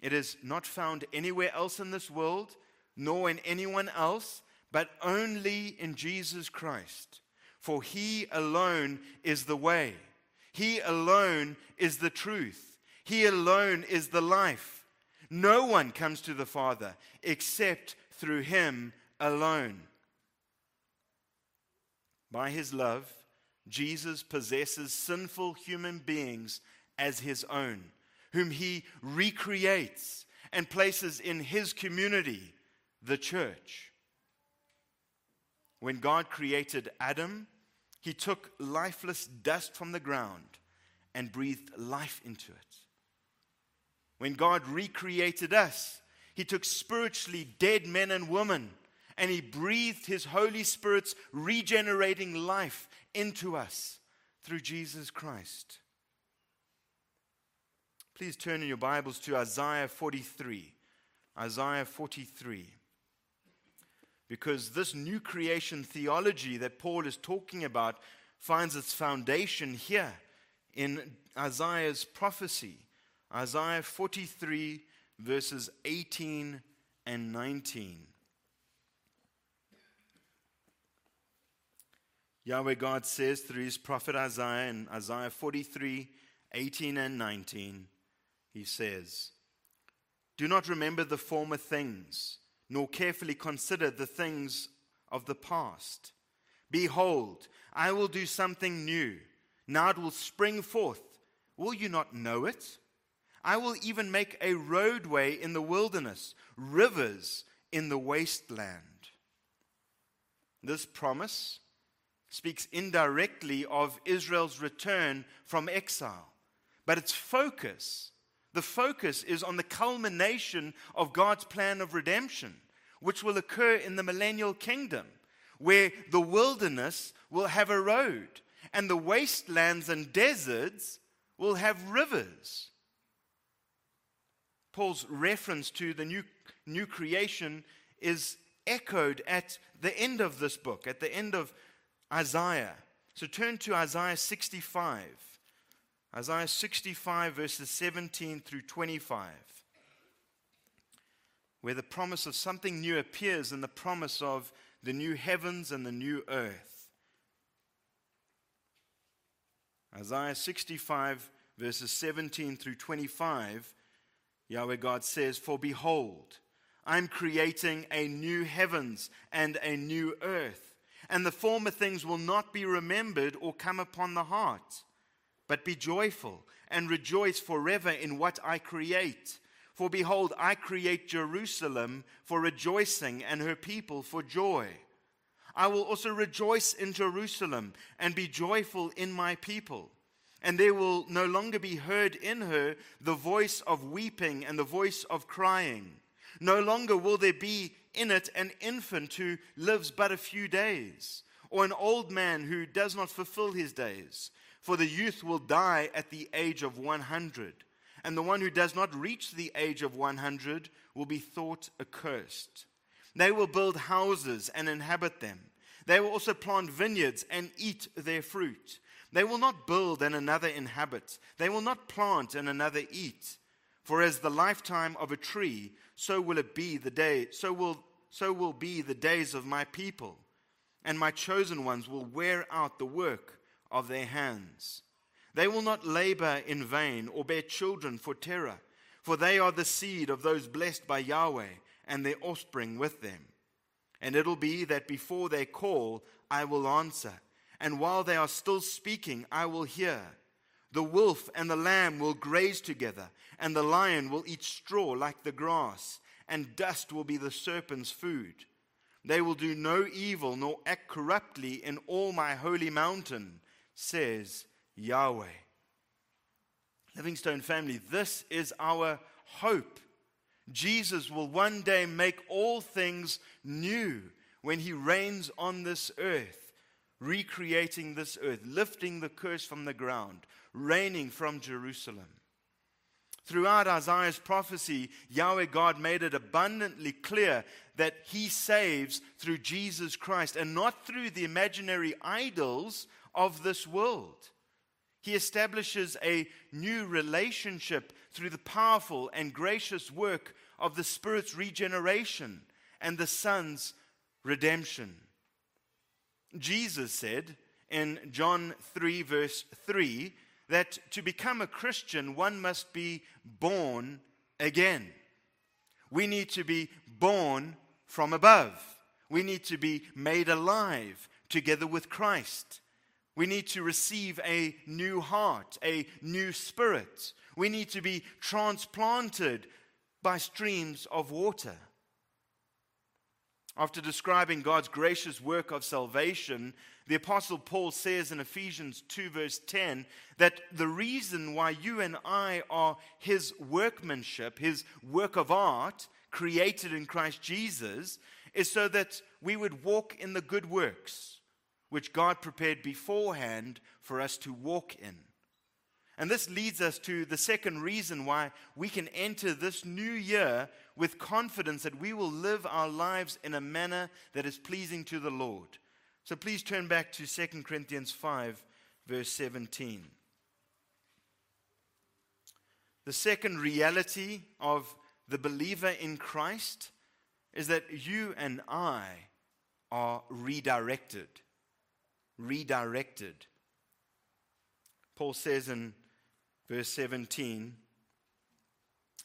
It 0.01 0.13
is 0.13 0.37
not 0.41 0.65
found 0.65 1.05
anywhere 1.13 1.53
else 1.53 1.79
in 1.79 1.91
this 1.91 2.09
world, 2.09 2.55
nor 2.95 3.29
in 3.29 3.39
anyone 3.39 3.89
else, 3.95 4.41
but 4.71 4.89
only 5.01 5.75
in 5.79 5.95
Jesus 5.95 6.49
Christ. 6.49 7.19
For 7.59 7.81
he 7.81 8.27
alone 8.31 8.99
is 9.23 9.45
the 9.45 9.57
way, 9.57 9.95
he 10.51 10.79
alone 10.79 11.57
is 11.77 11.97
the 11.97 12.09
truth, 12.09 12.77
he 13.03 13.25
alone 13.25 13.83
is 13.89 14.09
the 14.09 14.21
life. 14.21 14.85
No 15.29 15.65
one 15.65 15.91
comes 15.91 16.21
to 16.21 16.33
the 16.33 16.45
Father 16.45 16.95
except 17.21 17.95
through 18.11 18.41
him 18.41 18.93
alone. 19.19 19.81
By 22.31 22.49
his 22.49 22.73
love, 22.73 23.11
Jesus 23.67 24.23
possesses 24.23 24.93
sinful 24.93 25.53
human 25.53 25.99
beings 25.99 26.61
as 26.97 27.19
his 27.19 27.43
own, 27.45 27.85
whom 28.33 28.51
he 28.51 28.83
recreates 29.01 30.25
and 30.51 30.69
places 30.69 31.19
in 31.19 31.39
his 31.39 31.73
community, 31.73 32.53
the 33.01 33.17
church. 33.17 33.91
When 35.79 35.99
God 35.99 36.29
created 36.29 36.91
Adam, 36.99 37.47
he 37.99 38.13
took 38.13 38.51
lifeless 38.59 39.25
dust 39.25 39.75
from 39.75 39.91
the 39.91 39.99
ground 39.99 40.59
and 41.15 41.31
breathed 41.31 41.77
life 41.77 42.21
into 42.23 42.51
it. 42.51 42.75
When 44.17 44.33
God 44.33 44.67
recreated 44.67 45.53
us, 45.53 46.01
he 46.35 46.43
took 46.43 46.65
spiritually 46.65 47.47
dead 47.59 47.85
men 47.85 48.11
and 48.11 48.29
women 48.29 48.71
and 49.17 49.29
he 49.29 49.41
breathed 49.41 50.05
his 50.05 50.25
Holy 50.25 50.63
Spirit's 50.63 51.15
regenerating 51.31 52.33
life 52.33 52.87
into 53.13 53.55
us 53.55 53.99
through 54.43 54.59
Jesus 54.59 55.09
Christ. 55.09 55.79
Please 58.15 58.35
turn 58.35 58.61
in 58.61 58.67
your 58.67 58.77
Bibles 58.77 59.19
to 59.19 59.35
Isaiah 59.35 59.87
43. 59.87 60.73
Isaiah 61.37 61.85
43. 61.85 62.67
Because 64.29 64.69
this 64.69 64.93
new 64.93 65.19
creation 65.19 65.83
theology 65.83 66.57
that 66.57 66.79
Paul 66.79 67.07
is 67.07 67.17
talking 67.17 67.63
about 67.63 67.97
finds 68.39 68.75
its 68.75 68.93
foundation 68.93 69.73
here 69.73 70.13
in 70.73 71.01
Isaiah's 71.37 72.03
prophecy. 72.03 72.77
Isaiah 73.33 73.81
43, 73.81 74.83
verses 75.19 75.69
18 75.85 76.61
and 77.05 77.33
19. 77.33 78.07
Yahweh 82.45 82.73
God 82.75 83.05
says 83.05 83.41
through 83.41 83.63
his 83.63 83.77
prophet 83.77 84.15
Isaiah 84.15 84.69
in 84.69 84.87
Isaiah 84.91 85.29
43 85.29 86.09
18 86.55 86.97
and 86.97 87.17
19, 87.17 87.87
he 88.51 88.63
says, 88.63 89.31
Do 90.37 90.47
not 90.47 90.69
remember 90.69 91.03
the 91.03 91.17
former 91.17 91.57
things, 91.57 92.37
nor 92.69 92.87
carefully 92.87 93.33
consider 93.33 93.89
the 93.89 94.05
things 94.05 94.69
of 95.11 95.25
the 95.25 95.35
past. 95.35 96.11
Behold, 96.69 97.47
I 97.73 97.91
will 97.91 98.07
do 98.07 98.25
something 98.25 98.85
new. 98.85 99.17
Now 99.67 99.89
it 99.89 99.97
will 99.97 100.11
spring 100.11 100.61
forth. 100.61 101.01
Will 101.57 101.73
you 101.73 101.89
not 101.89 102.13
know 102.13 102.45
it? 102.45 102.77
I 103.43 103.57
will 103.57 103.75
even 103.81 104.11
make 104.11 104.37
a 104.41 104.53
roadway 104.53 105.33
in 105.33 105.53
the 105.53 105.61
wilderness, 105.61 106.35
rivers 106.55 107.45
in 107.71 107.89
the 107.89 107.97
wasteland. 107.97 109.09
This 110.61 110.85
promise 110.85 111.59
speaks 112.33 112.67
indirectly 112.71 113.63
of 113.65 113.99
Israel's 114.05 114.59
return 114.59 115.23
from 115.45 115.69
exile. 115.69 116.33
But 116.83 116.97
its 116.97 117.11
focus, 117.11 118.09
the 118.55 118.61
focus 118.63 119.21
is 119.21 119.43
on 119.43 119.55
the 119.55 119.61
culmination 119.61 120.73
of 120.95 121.13
God's 121.13 121.43
plan 121.43 121.79
of 121.79 121.93
redemption, 121.93 122.55
which 123.01 123.21
will 123.21 123.37
occur 123.37 123.75
in 123.75 123.97
the 123.97 124.01
millennial 124.01 124.55
kingdom, 124.55 125.05
where 125.59 125.91
the 126.09 126.19
wilderness 126.19 127.13
will 127.29 127.45
have 127.45 127.69
a 127.69 127.79
road 127.79 128.41
and 128.73 128.89
the 128.89 128.97
wastelands 128.97 129.87
and 129.87 130.11
deserts 130.11 130.97
will 131.37 131.53
have 131.53 131.91
rivers. 131.91 132.69
Paul's 134.71 135.05
reference 135.07 135.69
to 135.69 135.93
the 135.93 136.05
new, 136.05 136.23
new 136.65 136.87
creation 136.87 137.63
is 137.99 138.37
echoed 138.65 139.21
at 139.27 139.59
the 139.79 139.95
end 139.99 140.19
of 140.19 140.39
this 140.39 140.57
book, 140.57 140.87
at 140.87 140.99
the 140.99 141.13
end 141.13 141.35
of 141.35 141.53
Isaiah. 142.13 142.75
So 143.15 143.25
turn 143.25 143.57
to 143.59 143.73
Isaiah 143.73 144.17
65. 144.17 145.03
Isaiah 146.15 146.47
65, 146.47 147.33
verses 147.33 147.69
17 147.71 148.41
through 148.41 148.61
25, 148.61 149.29
where 151.61 151.73
the 151.73 151.81
promise 151.81 152.27
of 152.27 152.35
something 152.35 152.79
new 152.79 152.99
appears 152.99 153.51
in 153.51 153.61
the 153.61 153.67
promise 153.67 154.21
of 154.21 154.51
the 154.83 154.93
new 154.93 155.15
heavens 155.15 155.71
and 155.71 155.83
the 155.83 155.91
new 155.91 156.23
earth. 156.27 156.87
Isaiah 159.97 160.35
65, 160.35 161.31
verses 161.57 161.91
17 161.91 162.57
through 162.57 162.75
25, 162.75 163.73
Yahweh 164.49 164.75
God 164.75 165.03
says, 165.03 165.39
For 165.39 165.57
behold, 165.57 166.37
I'm 166.85 167.07
creating 167.07 167.87
a 167.91 168.07
new 168.07 168.43
heavens 168.43 169.09
and 169.31 169.57
a 169.63 169.75
new 169.75 170.15
earth 170.21 170.72
and 171.13 171.23
the 171.23 171.31
former 171.31 171.69
things 171.69 172.03
will 172.03 172.17
not 172.17 172.51
be 172.51 172.65
remembered 172.65 173.37
or 173.39 173.53
come 173.53 173.79
upon 173.79 174.15
the 174.15 174.23
heart. 174.23 174.81
But 175.47 175.63
be 175.63 175.75
joyful 175.75 176.43
and 176.69 176.89
rejoice 176.89 177.39
forever 177.39 177.91
in 177.91 178.17
what 178.17 178.39
I 178.43 178.57
create. 178.57 179.37
For 179.75 179.91
behold, 179.91 180.33
I 180.39 180.55
create 180.55 181.07
Jerusalem 181.07 182.03
for 182.23 182.41
rejoicing 182.41 183.23
and 183.23 183.41
her 183.41 183.55
people 183.55 184.01
for 184.01 184.23
joy. 184.23 184.69
I 185.55 185.67
will 185.67 185.83
also 185.83 186.09
rejoice 186.09 186.73
in 186.73 186.93
Jerusalem 186.93 187.73
and 187.99 188.15
be 188.15 188.27
joyful 188.27 188.89
in 188.97 189.11
my 189.11 189.35
people. 189.35 189.91
And 190.41 190.59
there 190.59 190.73
will 190.73 191.05
no 191.09 191.27
longer 191.27 191.59
be 191.59 191.75
heard 191.75 192.15
in 192.15 192.41
her 192.41 192.75
the 192.99 193.13
voice 193.13 193.61
of 193.67 193.91
weeping 193.91 194.45
and 194.45 194.57
the 194.57 194.63
voice 194.63 195.03
of 195.11 195.27
crying. 195.27 195.97
No 196.39 196.59
longer 196.59 196.97
will 196.97 197.19
there 197.19 197.33
be 197.33 197.75
in 197.93 198.11
it 198.11 198.29
an 198.35 198.51
infant 198.59 199.13
who 199.13 199.37
lives 199.55 199.91
but 199.91 200.11
a 200.11 200.17
few 200.17 200.47
days, 200.47 201.23
or 201.49 201.65
an 201.65 201.73
old 201.73 202.11
man 202.11 202.43
who 202.43 202.65
does 202.65 202.95
not 202.95 203.09
fulfill 203.09 203.51
his 203.51 203.73
days. 203.73 204.31
For 204.61 204.77
the 204.77 204.87
youth 204.87 205.23
will 205.23 205.39
die 205.39 205.89
at 205.93 206.09
the 206.09 206.29
age 206.33 206.63
of 206.63 206.79
100, 206.79 207.53
and 208.03 208.17
the 208.17 208.23
one 208.23 208.39
who 208.41 208.49
does 208.49 208.75
not 208.75 208.95
reach 208.95 209.31
the 209.31 209.51
age 209.55 209.81
of 209.81 209.95
100 209.95 210.69
will 210.95 211.05
be 211.05 211.19
thought 211.19 211.69
accursed. 211.79 212.65
They 213.15 213.31
will 213.31 213.47
build 213.47 213.75
houses 213.77 214.49
and 214.55 214.67
inhabit 214.69 215.19
them. 215.19 215.39
They 215.85 215.99
will 215.99 216.09
also 216.09 216.33
plant 216.33 216.71
vineyards 216.71 217.25
and 217.29 217.51
eat 217.57 217.87
their 217.95 218.21
fruit. 218.21 218.79
They 219.11 219.23
will 219.23 219.37
not 219.37 219.67
build 219.67 220.01
and 220.01 220.15
another 220.15 220.47
inhabit. 220.47 221.19
They 221.37 221.49
will 221.49 221.61
not 221.61 221.87
plant 221.87 222.33
and 222.33 222.49
another 222.49 222.81
eat. 222.91 223.37
For 223.83 224.01
as 224.01 224.19
the 224.19 224.29
lifetime 224.29 224.95
of 224.99 225.11
a 225.11 225.17
tree, 225.17 225.73
so 225.95 226.19
will 226.21 226.37
it 226.37 226.55
be 226.55 226.77
the 226.77 226.91
day, 226.91 227.27
so 227.31 227.53
will, 227.53 227.83
so 228.09 228.33
will 228.33 228.53
be 228.53 228.81
the 228.81 228.95
days 228.95 229.33
of 229.33 229.45
my 229.45 229.65
people. 229.65 230.17
and 230.85 230.99
my 230.99 231.11
chosen 231.11 231.63
ones 231.65 231.87
will 231.87 232.05
wear 232.05 232.45
out 232.51 232.77
the 232.77 232.85
work 232.85 233.39
of 233.71 233.87
their 233.87 234.05
hands. 234.05 234.81
They 235.33 235.47
will 235.47 235.61
not 235.61 235.87
labor 235.87 236.41
in 236.45 236.63
vain 236.65 237.07
or 237.07 237.25
bear 237.25 237.41
children 237.41 237.97
for 237.97 238.13
terror, 238.13 238.59
for 239.01 239.17
they 239.17 239.39
are 239.39 239.51
the 239.51 239.65
seed 239.65 240.09
of 240.09 240.21
those 240.21 240.47
blessed 240.47 240.85
by 240.87 240.99
Yahweh 240.99 241.55
and 241.87 242.05
their 242.05 242.15
offspring 242.21 242.77
with 242.77 243.01
them. 243.01 243.29
And 244.01 244.15
it'll 244.15 244.35
be 244.35 244.65
that 244.65 244.87
before 244.87 245.29
they 245.29 245.45
call, 245.45 246.03
I 246.29 246.45
will 246.45 246.67
answer, 246.67 247.13
and 247.59 247.79
while 247.79 248.03
they 248.03 248.17
are 248.17 248.27
still 248.27 248.61
speaking, 248.61 249.25
I 249.31 249.45
will 249.45 249.63
hear. 249.63 250.01
The 250.73 250.83
wolf 250.83 251.29
and 251.35 251.49
the 251.49 251.55
lamb 251.55 251.99
will 251.99 252.15
graze 252.15 252.59
together, 252.59 253.09
and 253.39 253.55
the 253.55 253.63
lion 253.63 254.09
will 254.09 254.23
eat 254.25 254.43
straw 254.43 254.89
like 254.89 255.23
the 255.23 255.31
grass, 255.31 255.99
and 256.27 256.55
dust 256.55 256.91
will 256.91 257.03
be 257.03 257.17
the 257.17 257.31
serpent's 257.31 257.91
food. 257.91 258.33
They 259.05 259.21
will 259.21 259.35
do 259.35 259.53
no 259.53 259.85
evil 259.93 260.35
nor 260.35 260.57
act 260.65 260.87
corruptly 260.87 261.63
in 261.63 261.77
all 261.87 262.11
my 262.11 262.33
holy 262.35 262.71
mountain, 262.71 263.39
says 263.75 264.45
Yahweh. 264.75 265.27
Living 266.95 267.15
Stone 267.15 267.41
family, 267.41 267.79
this 267.91 268.23
is 268.31 268.53
our 268.59 268.99
hope. 269.25 269.79
Jesus 270.51 271.11
will 271.11 271.27
one 271.27 271.61
day 271.61 271.85
make 271.85 272.19
all 272.29 272.61
things 272.61 273.19
new 273.43 274.01
when 274.41 274.59
he 274.59 274.73
reigns 274.73 275.29
on 275.37 275.63
this 275.63 275.91
earth, 275.97 276.42
recreating 276.99 277.95
this 277.95 278.17
earth, 278.21 278.39
lifting 278.45 278.99
the 278.99 279.09
curse 279.09 279.45
from 279.45 279.65
the 279.65 279.73
ground, 279.73 280.25
reigning 280.53 281.09
from 281.09 281.39
Jerusalem. 281.39 282.07
Throughout 283.25 283.67
Isaiah's 283.67 284.19
prophecy, 284.19 284.89
Yahweh 285.09 285.45
God 285.45 285.79
made 285.79 286.03
it 286.03 286.13
abundantly 286.13 286.91
clear 286.91 287.45
that 287.77 287.95
he 288.05 288.27
saves 288.27 289.01
through 289.17 289.37
Jesus 289.37 289.95
Christ 289.95 290.35
and 290.35 290.53
not 290.53 290.85
through 290.85 291.11
the 291.11 291.23
imaginary 291.23 291.93
idols 292.01 292.87
of 293.15 293.43
this 293.43 293.65
world. 293.65 294.29
He 295.01 295.15
establishes 295.15 295.95
a 296.03 296.27
new 296.51 296.85
relationship 296.85 297.93
through 298.11 298.29
the 298.29 298.37
powerful 298.37 299.09
and 299.13 299.33
gracious 299.33 299.91
work 299.91 300.35
of 300.59 300.75
the 300.75 300.83
Spirit's 300.83 301.35
regeneration 301.35 302.41
and 302.81 302.97
the 302.97 303.07
Son's 303.07 303.73
redemption. 304.23 304.95
Jesus 306.37 306.91
said 306.91 307.35
in 307.69 307.99
John 308.11 308.55
3, 308.73 309.01
verse 309.03 309.45
3, 309.65 310.13
that 310.49 310.77
to 310.91 311.01
become 311.01 311.41
a 311.41 311.47
Christian, 311.47 312.15
one 312.15 312.39
must 312.39 312.73
be 312.73 313.03
born 313.25 313.99
again. 314.39 314.89
We 315.89 316.07
need 316.07 316.29
to 316.31 316.43
be 316.43 316.69
born 316.99 317.55
from 317.85 318.13
above. 318.13 318.61
We 319.09 319.23
need 319.23 319.43
to 319.45 319.57
be 319.57 319.83
made 319.95 320.29
alive 320.29 321.07
together 321.29 321.67
with 321.67 321.89
Christ. 321.89 322.61
We 323.15 323.25
need 323.27 323.47
to 323.49 323.61
receive 323.61 324.19
a 324.25 324.55
new 324.65 325.01
heart, 325.01 325.57
a 325.63 325.85
new 326.01 326.31
spirit. 326.31 327.13
We 327.35 327.49
need 327.49 327.69
to 327.69 327.81
be 327.81 328.03
transplanted 328.19 329.47
by 330.01 330.17
streams 330.17 330.87
of 330.91 331.11
water. 331.11 331.55
After 333.55 333.81
describing 333.81 334.41
God's 334.41 334.67
gracious 334.67 335.21
work 335.21 335.51
of 335.51 335.63
salvation, 335.63 336.53
the 336.87 336.95
Apostle 336.95 337.37
Paul 337.37 337.71
says 337.71 338.11
in 338.11 338.19
Ephesians 338.19 338.83
2, 338.87 339.09
verse 339.09 339.39
10, 339.45 339.85
that 340.17 340.41
the 340.51 340.67
reason 340.67 341.35
why 341.35 341.51
you 341.51 341.79
and 341.79 341.97
I 342.03 342.41
are 342.49 342.77
his 342.97 343.33
workmanship, 343.39 344.39
his 344.39 344.63
work 344.89 345.15
of 345.15 345.29
art, 345.29 345.87
created 346.09 346.73
in 346.73 346.85
Christ 346.85 347.21
Jesus, 347.21 347.99
is 348.33 348.51
so 348.51 348.67
that 348.69 349.01
we 349.21 349.35
would 349.35 349.63
walk 349.63 349.95
in 349.99 350.13
the 350.13 350.21
good 350.21 350.49
works 350.49 351.19
which 351.69 351.93
God 351.93 352.21
prepared 352.21 352.61
beforehand 352.61 353.59
for 353.81 353.99
us 353.99 354.17
to 354.17 354.31
walk 354.31 354.75
in. 354.75 354.95
And 355.97 356.09
this 356.09 356.29
leads 356.29 356.59
us 356.59 356.79
to 356.79 357.05
the 357.05 357.17
second 357.17 357.61
reason 357.61 358.05
why 358.05 358.31
we 358.55 358.67
can 358.67 358.87
enter 358.89 359.33
this 359.33 359.63
new 359.63 359.91
year 359.91 360.49
with 360.75 360.97
confidence 360.97 361.63
that 361.63 361.79
we 361.79 361.93
will 361.93 362.11
live 362.11 362.47
our 362.47 362.67
lives 362.67 363.19
in 363.23 363.35
a 363.35 363.41
manner 363.41 363.89
that 364.13 364.25
is 364.25 364.37
pleasing 364.37 364.83
to 364.85 364.99
the 364.99 365.11
Lord. 365.11 365.59
So 366.03 366.15
please 366.15 366.41
turn 366.41 366.67
back 366.67 366.91
to 366.93 367.05
2 367.05 367.43
Corinthians 367.43 367.91
5, 367.91 368.43
verse 368.87 369.09
17. 369.09 369.83
The 372.85 372.93
second 372.93 373.39
reality 373.39 374.21
of 374.39 374.75
the 375.07 375.17
believer 375.17 375.69
in 375.69 375.97
Christ 375.97 376.71
is 377.33 377.47
that 377.47 377.85
you 377.85 378.13
and 378.17 378.41
I 378.47 378.85
are 379.71 380.03
redirected. 380.09 381.07
Redirected. 382.17 383.27
Paul 384.95 385.13
says 385.13 385.49
in 385.49 385.73
verse 386.53 386.69
17 386.69 387.55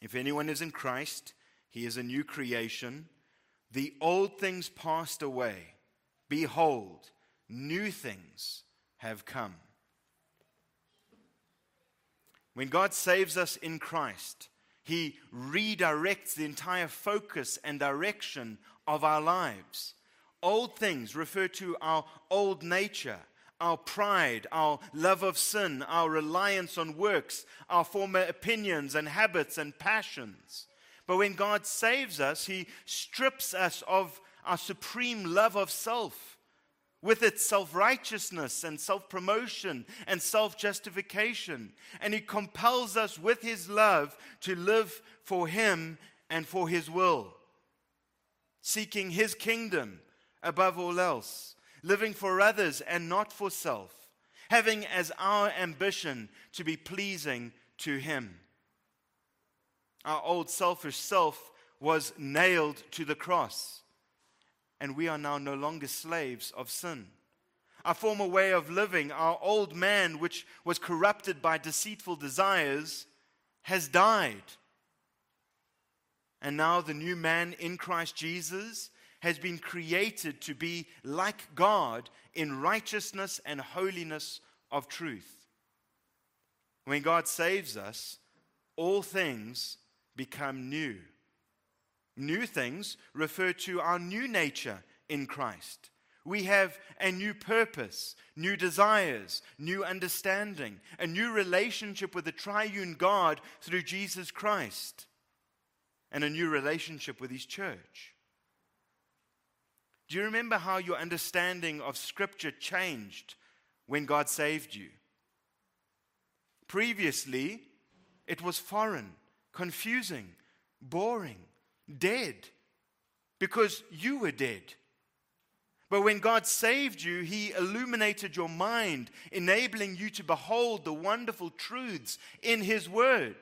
If 0.03 0.15
anyone 0.15 0.51
is 0.51 0.61
in 0.61 0.71
Christ, 0.71 1.33
he 1.71 1.87
is 1.87 1.97
a 1.97 2.03
new 2.03 2.23
creation. 2.23 3.09
The 3.73 3.95
old 4.01 4.39
things 4.39 4.69
passed 4.69 5.23
away. 5.23 5.75
Behold, 6.29 7.11
new 7.49 7.91
things 7.91 8.65
have 8.99 9.25
come. 9.25 9.55
When 12.53 12.69
God 12.69 12.93
saves 12.93 13.37
us 13.37 13.57
in 13.57 13.79
Christ, 13.79 14.49
He 14.83 15.17
redirects 15.35 16.35
the 16.35 16.45
entire 16.45 16.89
focus 16.89 17.59
and 17.63 17.79
direction 17.79 18.59
of 18.87 19.05
our 19.05 19.21
lives. 19.21 19.95
Old 20.43 20.77
things 20.77 21.15
refer 21.15 21.49
to 21.49 21.77
our 21.81 22.05
old 22.31 22.63
nature, 22.63 23.21
our 23.61 23.77
pride, 23.77 24.47
our 24.53 24.79
love 24.93 25.23
of 25.23 25.37
sin, 25.37 25.83
our 25.83 26.11
reliance 26.11 26.79
on 26.79 26.97
works, 26.97 27.45
our 27.69 27.85
former 27.85 28.23
opinions 28.23 28.95
and 28.95 29.09
habits 29.09 29.59
and 29.59 29.79
passions. 29.79 30.67
But 31.07 31.17
when 31.17 31.35
God 31.35 31.67
saves 31.67 32.21
us, 32.21 32.47
He 32.47 32.67
strips 32.85 33.55
us 33.55 33.83
of 33.89 34.21
our 34.45 34.59
supreme 34.59 35.25
love 35.25 35.57
of 35.57 35.71
self 35.71 36.37
with 37.01 37.23
its 37.23 37.45
self 37.47 37.75
righteousness 37.75 38.65
and 38.65 38.79
self 38.79 39.09
promotion 39.09 39.87
and 40.07 40.21
self 40.21 40.57
justification. 40.57 41.73
And 42.01 42.15
He 42.15 42.21
compels 42.21 42.97
us 42.97 43.19
with 43.19 43.43
His 43.43 43.69
love 43.69 44.17
to 44.43 44.55
live 44.55 45.01
for 45.25 45.49
Him 45.49 45.99
and 46.31 46.47
for 46.47 46.69
His 46.69 46.91
will, 46.91 47.35
seeking 48.61 49.11
His 49.11 49.35
kingdom 49.35 50.01
above 50.43 50.79
all 50.79 51.01
else 51.01 51.57
living 51.83 52.15
for 52.15 52.41
others 52.41 52.81
and 52.81 53.09
not 53.09 53.33
for 53.33 53.51
self, 53.51 53.95
having 54.51 54.87
as 54.87 55.13
our 55.19 55.51
ambition 55.51 56.29
to 56.53 56.65
be 56.65 56.77
pleasing 56.77 57.53
to 57.79 57.97
Him. 57.99 58.41
Our 60.05 60.23
old 60.23 60.51
selfish 60.51 60.97
self 60.97 61.51
was 61.81 62.13
nailed 62.19 62.83
to 62.93 63.05
the 63.05 63.15
cross, 63.15 63.83
and 64.81 64.97
we 64.97 65.09
are 65.09 65.19
now 65.19 65.39
no 65.39 65.55
longer 65.55 65.89
slaves 65.89 66.53
of 66.57 66.71
sin. 66.71 67.07
Our 67.85 67.95
former 67.95 68.27
way 68.27 68.53
of 68.53 68.71
living, 68.71 69.13
our 69.13 69.39
old 69.41 69.75
man, 69.75 70.19
which 70.19 70.47
was 70.65 70.79
corrupted 70.79 71.41
by 71.41 71.59
deceitful 71.59 72.17
desires, 72.17 73.07
has 73.63 73.89
died. 73.89 74.43
And 76.41 76.57
now 76.57 76.81
the 76.81 76.95
new 76.95 77.17
man 77.17 77.55
in 77.59 77.77
Christ 77.77 78.17
Jesus 78.17 78.91
has 79.21 79.39
been 79.39 79.59
created 79.59 80.41
to 80.43 80.55
be 80.55 80.87
like 81.03 81.55
God 81.55 82.11
in 82.35 82.61
righteousness 82.61 83.41
and 83.45 83.61
holiness 83.61 84.41
of 84.71 84.89
truth. 84.89 85.47
When 86.85 87.03
God 87.03 87.29
saves 87.29 87.77
us, 87.77 88.19
all 88.77 89.03
things 89.03 89.79
become 90.17 90.71
new. 90.71 90.97
New 92.17 92.47
things 92.47 92.97
refer 93.15 93.53
to 93.53 93.81
our 93.81 93.99
new 93.99 94.27
nature 94.29 94.83
in 95.09 95.27
Christ. 95.27 95.91
We 96.25 96.45
have 96.45 96.79
a 97.01 97.11
new 97.11 97.33
purpose, 97.33 98.15
new 98.37 98.57
desires, 98.57 99.43
new 99.59 99.85
understanding, 99.85 100.81
a 100.99 101.07
new 101.07 101.33
relationship 101.33 102.15
with 102.15 102.25
the 102.25 102.33
triune 102.33 102.97
God 102.99 103.41
through 103.63 103.83
Jesus 103.83 104.31
Christ, 104.31 105.07
and 106.13 106.23
a 106.23 106.31
new 106.31 106.49
relationship 106.51 107.21
with 107.21 107.31
His 107.31 107.47
church. 107.47 108.15
Do 110.09 110.17
you 110.17 110.25
remember 110.25 110.57
how 110.57 110.79
your 110.79 110.97
understanding 110.97 111.81
of 111.83 111.97
Scripture 111.97 112.51
changed 112.51 113.35
when 113.87 114.07
God 114.07 114.29
saved 114.29 114.75
you? 114.75 114.89
Previously, 116.67 117.63
it 118.27 118.43
was 118.43 118.59
foreign, 118.59 119.13
confusing, 119.53 120.29
boring, 120.81 121.39
dead, 121.99 122.37
because 123.39 123.83
you 123.91 124.19
were 124.19 124.31
dead. 124.31 124.63
But 125.91 126.03
when 126.03 126.19
God 126.19 126.47
saved 126.47 127.03
you, 127.03 127.23
He 127.23 127.53
illuminated 127.53 128.37
your 128.37 128.49
mind, 128.49 129.11
enabling 129.33 129.97
you 129.97 130.11
to 130.11 130.25
behold 130.25 130.85
the 130.85 130.93
wonderful 130.93 131.51
truths 131.51 132.19
in 132.43 132.63
His 132.63 132.89
Word. 132.89 133.37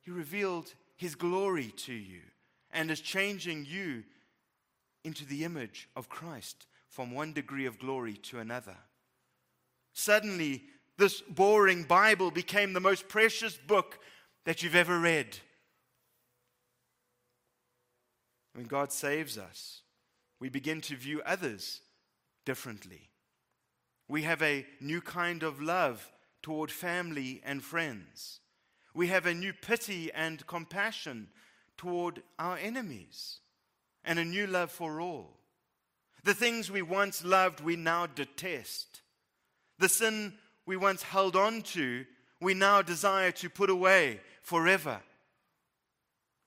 He 0.00 0.10
revealed 0.10 0.74
His 0.96 1.14
glory 1.14 1.72
to 1.78 1.94
you 1.94 2.20
and 2.70 2.90
is 2.90 3.00
changing 3.00 3.66
you 3.66 4.04
into 5.04 5.24
the 5.24 5.44
image 5.44 5.88
of 5.94 6.08
Christ 6.08 6.66
from 6.88 7.12
one 7.12 7.32
degree 7.32 7.66
of 7.66 7.78
glory 7.78 8.14
to 8.14 8.38
another. 8.38 8.76
Suddenly, 9.92 10.64
this 10.96 11.20
boring 11.20 11.84
Bible 11.84 12.30
became 12.30 12.72
the 12.72 12.80
most 12.80 13.08
precious 13.08 13.56
book 13.56 13.98
that 14.44 14.62
you've 14.62 14.74
ever 14.74 14.98
read. 14.98 15.38
When 18.54 18.66
God 18.66 18.92
saves 18.92 19.36
us, 19.36 19.82
we 20.40 20.48
begin 20.48 20.80
to 20.82 20.96
view 20.96 21.20
others 21.26 21.80
differently. 22.44 23.10
We 24.08 24.22
have 24.22 24.42
a 24.42 24.66
new 24.80 25.00
kind 25.00 25.42
of 25.42 25.60
love 25.60 26.12
toward 26.42 26.70
family 26.70 27.40
and 27.44 27.62
friends. 27.62 28.40
We 28.94 29.08
have 29.08 29.26
a 29.26 29.34
new 29.34 29.52
pity 29.52 30.12
and 30.12 30.46
compassion 30.46 31.28
toward 31.76 32.22
our 32.38 32.56
enemies 32.56 33.40
and 34.04 34.18
a 34.18 34.24
new 34.24 34.46
love 34.46 34.70
for 34.70 35.00
all. 35.00 35.38
The 36.24 36.34
things 36.34 36.70
we 36.70 36.82
once 36.82 37.24
loved, 37.24 37.60
we 37.60 37.76
now 37.76 38.06
detest. 38.06 39.02
The 39.78 39.88
sin 39.88 40.34
we 40.66 40.76
once 40.76 41.02
held 41.02 41.36
on 41.36 41.62
to, 41.62 42.04
we 42.40 42.54
now 42.54 42.82
desire 42.82 43.32
to 43.32 43.50
put 43.50 43.70
away 43.70 44.20
forever. 44.42 45.00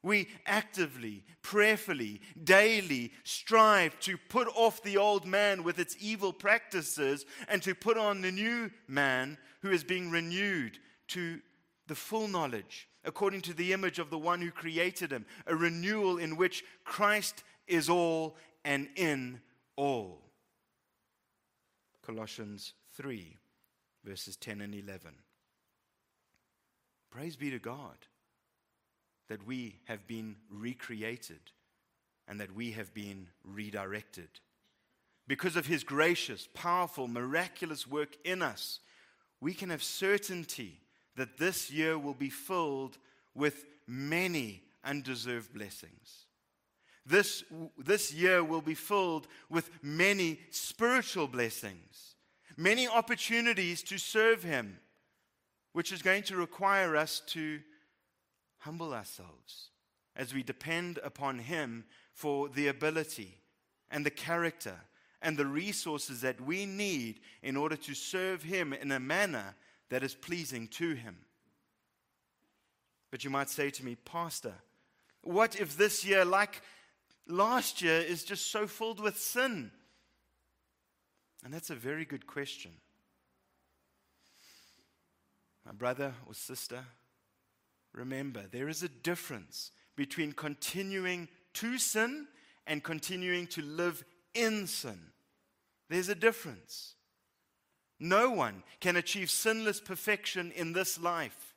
We 0.03 0.29
actively, 0.45 1.23
prayerfully, 1.41 2.21
daily 2.41 3.11
strive 3.23 3.99
to 4.01 4.17
put 4.17 4.47
off 4.47 4.81
the 4.81 4.97
old 4.97 5.25
man 5.25 5.63
with 5.63 5.79
its 5.79 5.97
evil 5.99 6.31
practices 6.31 7.25
and 7.47 7.61
to 7.63 7.75
put 7.75 7.97
on 7.97 8.21
the 8.21 8.31
new 8.31 8.71
man 8.87 9.37
who 9.61 9.71
is 9.71 9.83
being 9.83 10.09
renewed 10.09 10.79
to 11.09 11.41
the 11.87 11.95
full 11.95 12.27
knowledge, 12.27 12.87
according 13.07 13.41
to 13.41 13.53
the 13.53 13.71
image 13.73 13.97
of 13.97 14.09
the 14.09 14.17
one 14.17 14.41
who 14.41 14.51
created 14.51 15.11
him, 15.11 15.25
a 15.47 15.55
renewal 15.55 16.17
in 16.17 16.35
which 16.35 16.63
Christ 16.83 17.43
is 17.65 17.89
all 17.89 18.35
and 18.65 18.89
in 18.97 19.39
all. 19.77 20.19
Colossians 22.05 22.73
3, 22.95 23.37
verses 24.03 24.35
10 24.35 24.61
and 24.61 24.75
11. 24.75 25.11
Praise 27.09 27.37
be 27.37 27.49
to 27.49 27.59
God 27.59 27.95
that 29.29 29.45
we 29.47 29.77
have 29.85 30.05
been 30.05 30.35
recreated 30.49 31.39
and 32.27 32.39
that 32.41 32.53
we 32.53 32.71
have 32.71 32.93
been 32.93 33.27
redirected. 33.43 34.29
Because 35.27 35.55
of 35.55 35.65
his 35.65 35.83
gracious, 35.83 36.47
powerful, 36.53 37.07
miraculous 37.07 37.87
work 37.87 38.17
in 38.25 38.41
us, 38.41 38.79
we 39.39 39.53
can 39.53 39.69
have 39.69 39.83
certainty 39.83 40.81
that 41.17 41.38
this 41.38 41.69
year 41.69 41.99
will 41.99 42.13
be 42.13 42.30
filled 42.30 42.97
with 43.36 43.65
many 43.86 44.63
undeserved 44.84 45.53
blessings. 45.53 46.25
This, 47.06 47.43
this 47.77 48.13
year 48.13 48.43
will 48.43 48.62
be 48.62 48.75
filled 48.75 49.27
with 49.49 49.69
many 49.82 50.39
spiritual 50.51 51.27
blessings, 51.27 52.15
many 52.56 52.88
opportunities 52.88 53.82
to 53.84 53.97
serve 53.97 54.43
Him, 54.43 54.80
which 55.73 55.91
is 55.91 56.01
going 56.01 56.23
to 56.23 56.36
require 56.36 56.95
us 56.95 57.21
to 57.27 57.60
humble 58.60 58.93
ourselves 58.93 59.69
as 60.15 60.34
we 60.34 60.43
depend 60.43 60.99
upon 61.03 61.39
Him 61.39 61.86
for 62.13 62.49
the 62.49 62.67
ability 62.67 63.38
and 63.89 64.06
the 64.06 64.12
character 64.12 64.75
and 65.21 65.38
the 65.38 65.45
resources 65.45 66.21
that 66.21 66.39
we 66.41 66.65
need 66.65 67.21
in 67.41 67.56
order 67.56 67.75
to 67.75 67.93
serve 67.93 68.43
Him 68.43 68.73
in 68.73 68.91
a 68.91 68.99
manner 68.99 69.56
that 69.89 70.04
is 70.04 70.15
pleasing 70.15 70.67
to 70.67 70.93
Him. 70.93 71.17
But 73.12 73.23
you 73.23 73.30
might 73.30 73.50
say 73.50 73.69
to 73.69 73.86
me, 73.86 73.95
Pastor, 73.95 74.54
what 75.23 75.60
if 75.60 75.78
this 75.78 76.06
year, 76.06 76.26
like 76.26 76.62
last 77.28 77.82
year, 77.82 78.00
is 78.00 78.23
just 78.23 78.52
so 78.52 78.67
filled 78.67 79.00
with 79.00 79.17
sin? 79.17 79.71
And 81.43 81.54
that's 81.54 81.69
a 81.69 81.76
very 81.76 82.06
good 82.06 82.28
question. 82.28 82.71
My 85.65 85.71
brother 85.71 86.13
or 86.26 86.34
sister, 86.34 86.84
remember 87.93 88.43
there 88.52 88.69
is 88.69 88.84
a 88.84 88.89
difference 88.89 89.71
between 89.95 90.32
continuing 90.32 91.28
to 91.56 91.78
sin 91.78 92.28
and 92.65 92.84
continuing 92.84 93.47
to 93.47 93.62
live 93.62 94.04
in 94.34 94.67
sin. 94.67 95.00
There's 95.89 96.10
a 96.10 96.15
difference. 96.15 96.95
No 97.99 98.29
one 98.29 98.63
can 98.79 98.95
achieve 98.95 99.29
sinless 99.29 99.79
perfection 99.79 100.51
in 100.55 100.73
this 100.73 100.99
life. 100.99 101.55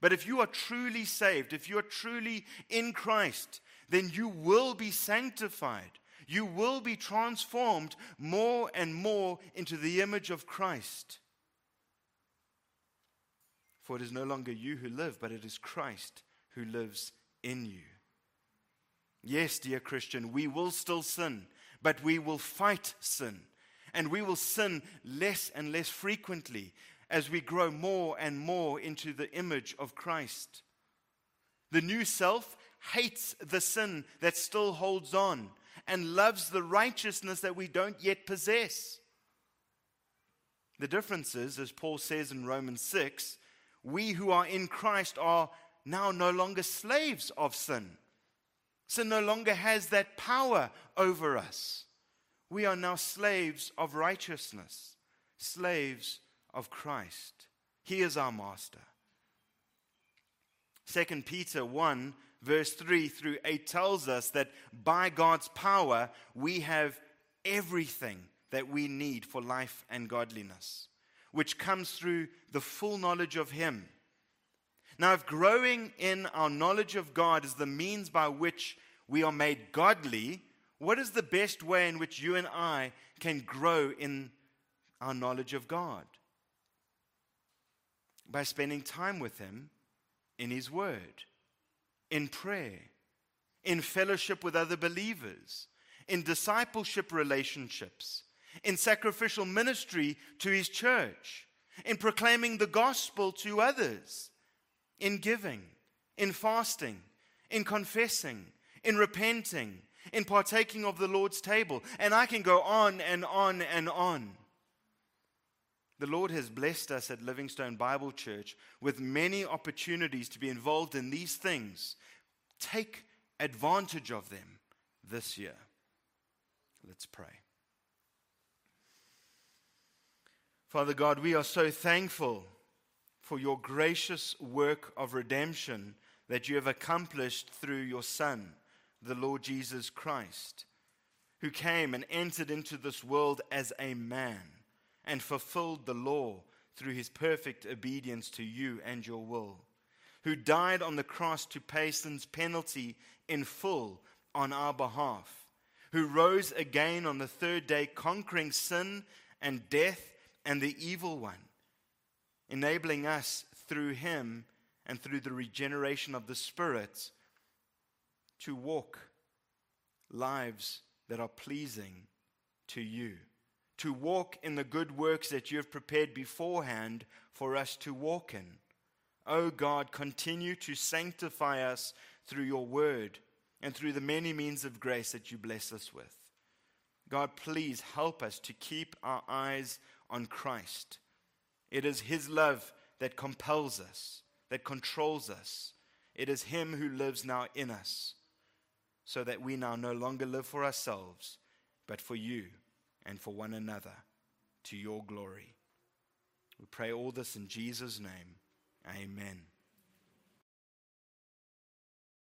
But 0.00 0.12
if 0.12 0.26
you 0.26 0.40
are 0.40 0.46
truly 0.46 1.04
saved, 1.04 1.52
if 1.52 1.68
you 1.68 1.78
are 1.78 1.82
truly 1.82 2.44
in 2.68 2.92
Christ, 2.92 3.60
then 3.88 4.10
you 4.12 4.28
will 4.28 4.74
be 4.74 4.90
sanctified. 4.90 5.98
You 6.26 6.44
will 6.44 6.80
be 6.80 6.96
transformed 6.96 7.94
more 8.18 8.70
and 8.74 8.94
more 8.94 9.38
into 9.54 9.76
the 9.76 10.00
image 10.00 10.30
of 10.30 10.46
Christ. 10.46 11.18
For 13.82 13.96
it 13.96 14.02
is 14.02 14.10
no 14.10 14.24
longer 14.24 14.50
you 14.50 14.76
who 14.76 14.88
live, 14.88 15.20
but 15.20 15.30
it 15.30 15.44
is 15.44 15.58
Christ 15.58 16.24
who 16.54 16.64
lives 16.64 17.12
in 17.44 17.64
you. 17.64 17.82
Yes, 19.22 19.60
dear 19.60 19.78
Christian, 19.78 20.32
we 20.32 20.48
will 20.48 20.72
still 20.72 21.02
sin, 21.02 21.46
but 21.80 22.02
we 22.02 22.18
will 22.18 22.38
fight 22.38 22.94
sin 22.98 23.40
and 23.94 24.08
we 24.08 24.22
will 24.22 24.36
sin 24.36 24.82
less 25.04 25.50
and 25.54 25.72
less 25.72 25.88
frequently 25.88 26.72
as 27.10 27.30
we 27.30 27.40
grow 27.40 27.70
more 27.70 28.16
and 28.18 28.38
more 28.38 28.80
into 28.80 29.12
the 29.12 29.32
image 29.32 29.74
of 29.78 29.94
Christ. 29.94 30.62
The 31.70 31.80
new 31.80 32.04
self 32.04 32.56
hates 32.92 33.34
the 33.34 33.60
sin 33.60 34.04
that 34.20 34.36
still 34.36 34.72
holds 34.72 35.14
on 35.14 35.50
and 35.86 36.14
loves 36.16 36.50
the 36.50 36.62
righteousness 36.62 37.40
that 37.40 37.56
we 37.56 37.68
don't 37.68 37.96
yet 38.02 38.26
possess. 38.26 38.98
The 40.78 40.88
difference 40.88 41.34
is, 41.34 41.58
as 41.58 41.72
Paul 41.72 41.98
says 41.98 42.32
in 42.32 42.46
Romans 42.46 42.82
6, 42.82 43.38
we 43.82 44.12
who 44.12 44.30
are 44.30 44.46
in 44.46 44.66
Christ 44.66 45.16
are 45.18 45.48
now 45.84 46.10
no 46.10 46.30
longer 46.30 46.62
slaves 46.62 47.30
of 47.36 47.54
sin. 47.54 47.96
Sin 48.88 49.08
no 49.08 49.20
longer 49.20 49.54
has 49.54 49.88
that 49.88 50.16
power 50.16 50.70
over 50.96 51.38
us. 51.38 51.85
We 52.48 52.64
are 52.64 52.76
now 52.76 52.94
slaves 52.94 53.72
of 53.76 53.94
righteousness, 53.94 54.96
slaves 55.36 56.20
of 56.54 56.70
Christ. 56.70 57.46
He 57.82 58.00
is 58.00 58.16
our 58.16 58.32
master. 58.32 58.80
2 60.92 61.22
Peter 61.22 61.64
1, 61.64 62.14
verse 62.42 62.72
3 62.72 63.08
through 63.08 63.38
8 63.44 63.66
tells 63.66 64.08
us 64.08 64.30
that 64.30 64.50
by 64.84 65.10
God's 65.10 65.48
power, 65.48 66.10
we 66.34 66.60
have 66.60 67.00
everything 67.44 68.18
that 68.50 68.68
we 68.68 68.86
need 68.86 69.24
for 69.24 69.42
life 69.42 69.84
and 69.90 70.08
godliness, 70.08 70.88
which 71.32 71.58
comes 71.58 71.92
through 71.92 72.28
the 72.52 72.60
full 72.60 72.98
knowledge 72.98 73.36
of 73.36 73.50
Him. 73.50 73.88
Now, 74.98 75.12
if 75.12 75.26
growing 75.26 75.92
in 75.98 76.26
our 76.26 76.48
knowledge 76.48 76.96
of 76.96 77.12
God 77.12 77.44
is 77.44 77.54
the 77.54 77.66
means 77.66 78.08
by 78.08 78.28
which 78.28 78.78
we 79.08 79.22
are 79.22 79.32
made 79.32 79.72
godly, 79.72 80.42
what 80.78 80.98
is 80.98 81.10
the 81.10 81.22
best 81.22 81.62
way 81.62 81.88
in 81.88 81.98
which 81.98 82.20
you 82.20 82.36
and 82.36 82.46
I 82.46 82.92
can 83.20 83.40
grow 83.40 83.92
in 83.98 84.30
our 85.00 85.14
knowledge 85.14 85.54
of 85.54 85.68
God? 85.68 86.04
By 88.28 88.42
spending 88.42 88.82
time 88.82 89.18
with 89.18 89.38
Him 89.38 89.70
in 90.38 90.50
His 90.50 90.70
Word, 90.70 91.24
in 92.10 92.28
prayer, 92.28 92.80
in 93.64 93.80
fellowship 93.80 94.44
with 94.44 94.54
other 94.54 94.76
believers, 94.76 95.68
in 96.08 96.22
discipleship 96.22 97.12
relationships, 97.12 98.24
in 98.64 98.76
sacrificial 98.76 99.44
ministry 99.44 100.16
to 100.40 100.50
His 100.50 100.68
church, 100.68 101.46
in 101.84 101.96
proclaiming 101.96 102.58
the 102.58 102.66
gospel 102.66 103.32
to 103.32 103.60
others, 103.60 104.30
in 104.98 105.18
giving, 105.18 105.62
in 106.16 106.32
fasting, 106.32 107.00
in 107.50 107.64
confessing, 107.64 108.46
in 108.84 108.96
repenting, 108.96 109.78
in 110.12 110.24
partaking 110.24 110.84
of 110.84 110.98
the 110.98 111.08
Lord's 111.08 111.40
table. 111.40 111.82
And 111.98 112.14
I 112.14 112.26
can 112.26 112.42
go 112.42 112.60
on 112.62 113.00
and 113.00 113.24
on 113.24 113.62
and 113.62 113.88
on. 113.88 114.32
The 115.98 116.06
Lord 116.06 116.30
has 116.30 116.50
blessed 116.50 116.90
us 116.90 117.10
at 117.10 117.22
Living 117.22 117.48
Stone 117.48 117.76
Bible 117.76 118.12
Church 118.12 118.56
with 118.80 119.00
many 119.00 119.44
opportunities 119.44 120.28
to 120.30 120.38
be 120.38 120.50
involved 120.50 120.94
in 120.94 121.10
these 121.10 121.36
things. 121.36 121.96
Take 122.60 123.04
advantage 123.40 124.10
of 124.10 124.28
them 124.28 124.58
this 125.08 125.38
year. 125.38 125.54
Let's 126.86 127.06
pray. 127.06 127.24
Father 130.68 130.94
God, 130.94 131.20
we 131.20 131.34
are 131.34 131.44
so 131.44 131.70
thankful 131.70 132.44
for 133.20 133.38
your 133.38 133.58
gracious 133.58 134.38
work 134.38 134.92
of 134.96 135.14
redemption 135.14 135.94
that 136.28 136.48
you 136.48 136.56
have 136.56 136.66
accomplished 136.66 137.50
through 137.50 137.80
your 137.80 138.02
Son 138.02 138.52
the 139.06 139.14
Lord 139.14 139.42
Jesus 139.42 139.88
Christ, 139.90 140.64
who 141.40 141.50
came 141.50 141.94
and 141.94 142.04
entered 142.10 142.50
into 142.50 142.76
this 142.76 143.04
world 143.04 143.40
as 143.52 143.72
a 143.78 143.94
man 143.94 144.40
and 145.04 145.22
fulfilled 145.22 145.86
the 145.86 145.94
law 145.94 146.42
through 146.76 146.94
his 146.94 147.08
perfect 147.08 147.66
obedience 147.66 148.28
to 148.30 148.42
you 148.42 148.80
and 148.84 149.06
your 149.06 149.24
will, 149.24 149.58
who 150.24 150.36
died 150.36 150.82
on 150.82 150.96
the 150.96 151.04
cross 151.04 151.46
to 151.46 151.60
pay 151.60 151.90
sin's 151.90 152.26
penalty 152.26 152.96
in 153.28 153.44
full 153.44 154.00
on 154.34 154.52
our 154.52 154.74
behalf, 154.74 155.46
who 155.92 156.06
rose 156.06 156.52
again 156.52 157.06
on 157.06 157.18
the 157.18 157.28
third 157.28 157.66
day, 157.66 157.86
conquering 157.86 158.52
sin 158.52 159.04
and 159.40 159.68
death 159.70 160.12
and 160.44 160.60
the 160.60 160.76
evil 160.78 161.18
one, 161.18 161.34
enabling 162.48 163.06
us 163.06 163.44
through 163.68 163.92
him 163.92 164.44
and 164.84 165.00
through 165.00 165.20
the 165.20 165.32
regeneration 165.32 166.14
of 166.14 166.26
the 166.26 166.34
Spirit 166.34 167.10
to 168.40 168.54
walk 168.54 168.98
lives 170.10 170.80
that 171.08 171.20
are 171.20 171.28
pleasing 171.28 172.06
to 172.68 172.80
you, 172.80 173.14
to 173.78 173.92
walk 173.92 174.38
in 174.42 174.54
the 174.54 174.64
good 174.64 174.96
works 174.96 175.28
that 175.28 175.50
you 175.50 175.56
have 175.58 175.70
prepared 175.70 176.14
beforehand 176.14 177.04
for 177.32 177.56
us 177.56 177.76
to 177.76 177.92
walk 177.92 178.34
in. 178.34 178.58
O 179.26 179.36
oh 179.36 179.50
God, 179.50 179.92
continue 179.92 180.54
to 180.56 180.74
sanctify 180.74 181.62
us 181.62 181.92
through 182.26 182.44
your 182.44 182.66
word 182.66 183.18
and 183.60 183.74
through 183.74 183.92
the 183.92 184.00
many 184.00 184.32
means 184.32 184.64
of 184.64 184.80
grace 184.80 185.12
that 185.12 185.30
you 185.32 185.38
bless 185.38 185.72
us 185.72 185.92
with. 185.92 186.14
God, 187.08 187.30
please 187.36 187.80
help 187.80 188.22
us 188.22 188.38
to 188.40 188.52
keep 188.52 188.96
our 189.02 189.22
eyes 189.28 189.78
on 190.10 190.26
Christ. 190.26 190.98
It 191.70 191.84
is 191.84 192.00
His 192.00 192.28
love 192.28 192.72
that 192.98 193.16
compels 193.16 193.80
us, 193.80 194.22
that 194.50 194.64
controls 194.64 195.30
us. 195.30 195.72
It 196.14 196.28
is 196.28 196.44
Him 196.44 196.74
who 196.74 196.88
lives 196.88 197.24
now 197.24 197.46
in 197.54 197.70
us, 197.70 198.14
so 199.06 199.22
that 199.24 199.40
we 199.40 199.56
now 199.56 199.76
no 199.76 199.92
longer 199.92 200.26
live 200.26 200.44
for 200.44 200.64
ourselves, 200.64 201.38
but 201.86 202.00
for 202.00 202.16
you 202.16 202.46
and 203.06 203.20
for 203.20 203.32
one 203.32 203.54
another, 203.54 203.94
to 204.64 204.76
your 204.76 205.02
glory. 205.06 205.54
We 206.58 206.66
pray 206.68 206.92
all 206.92 207.12
this 207.12 207.36
in 207.36 207.46
Jesus' 207.46 208.00
name. 208.00 208.40
Amen. 208.86 209.42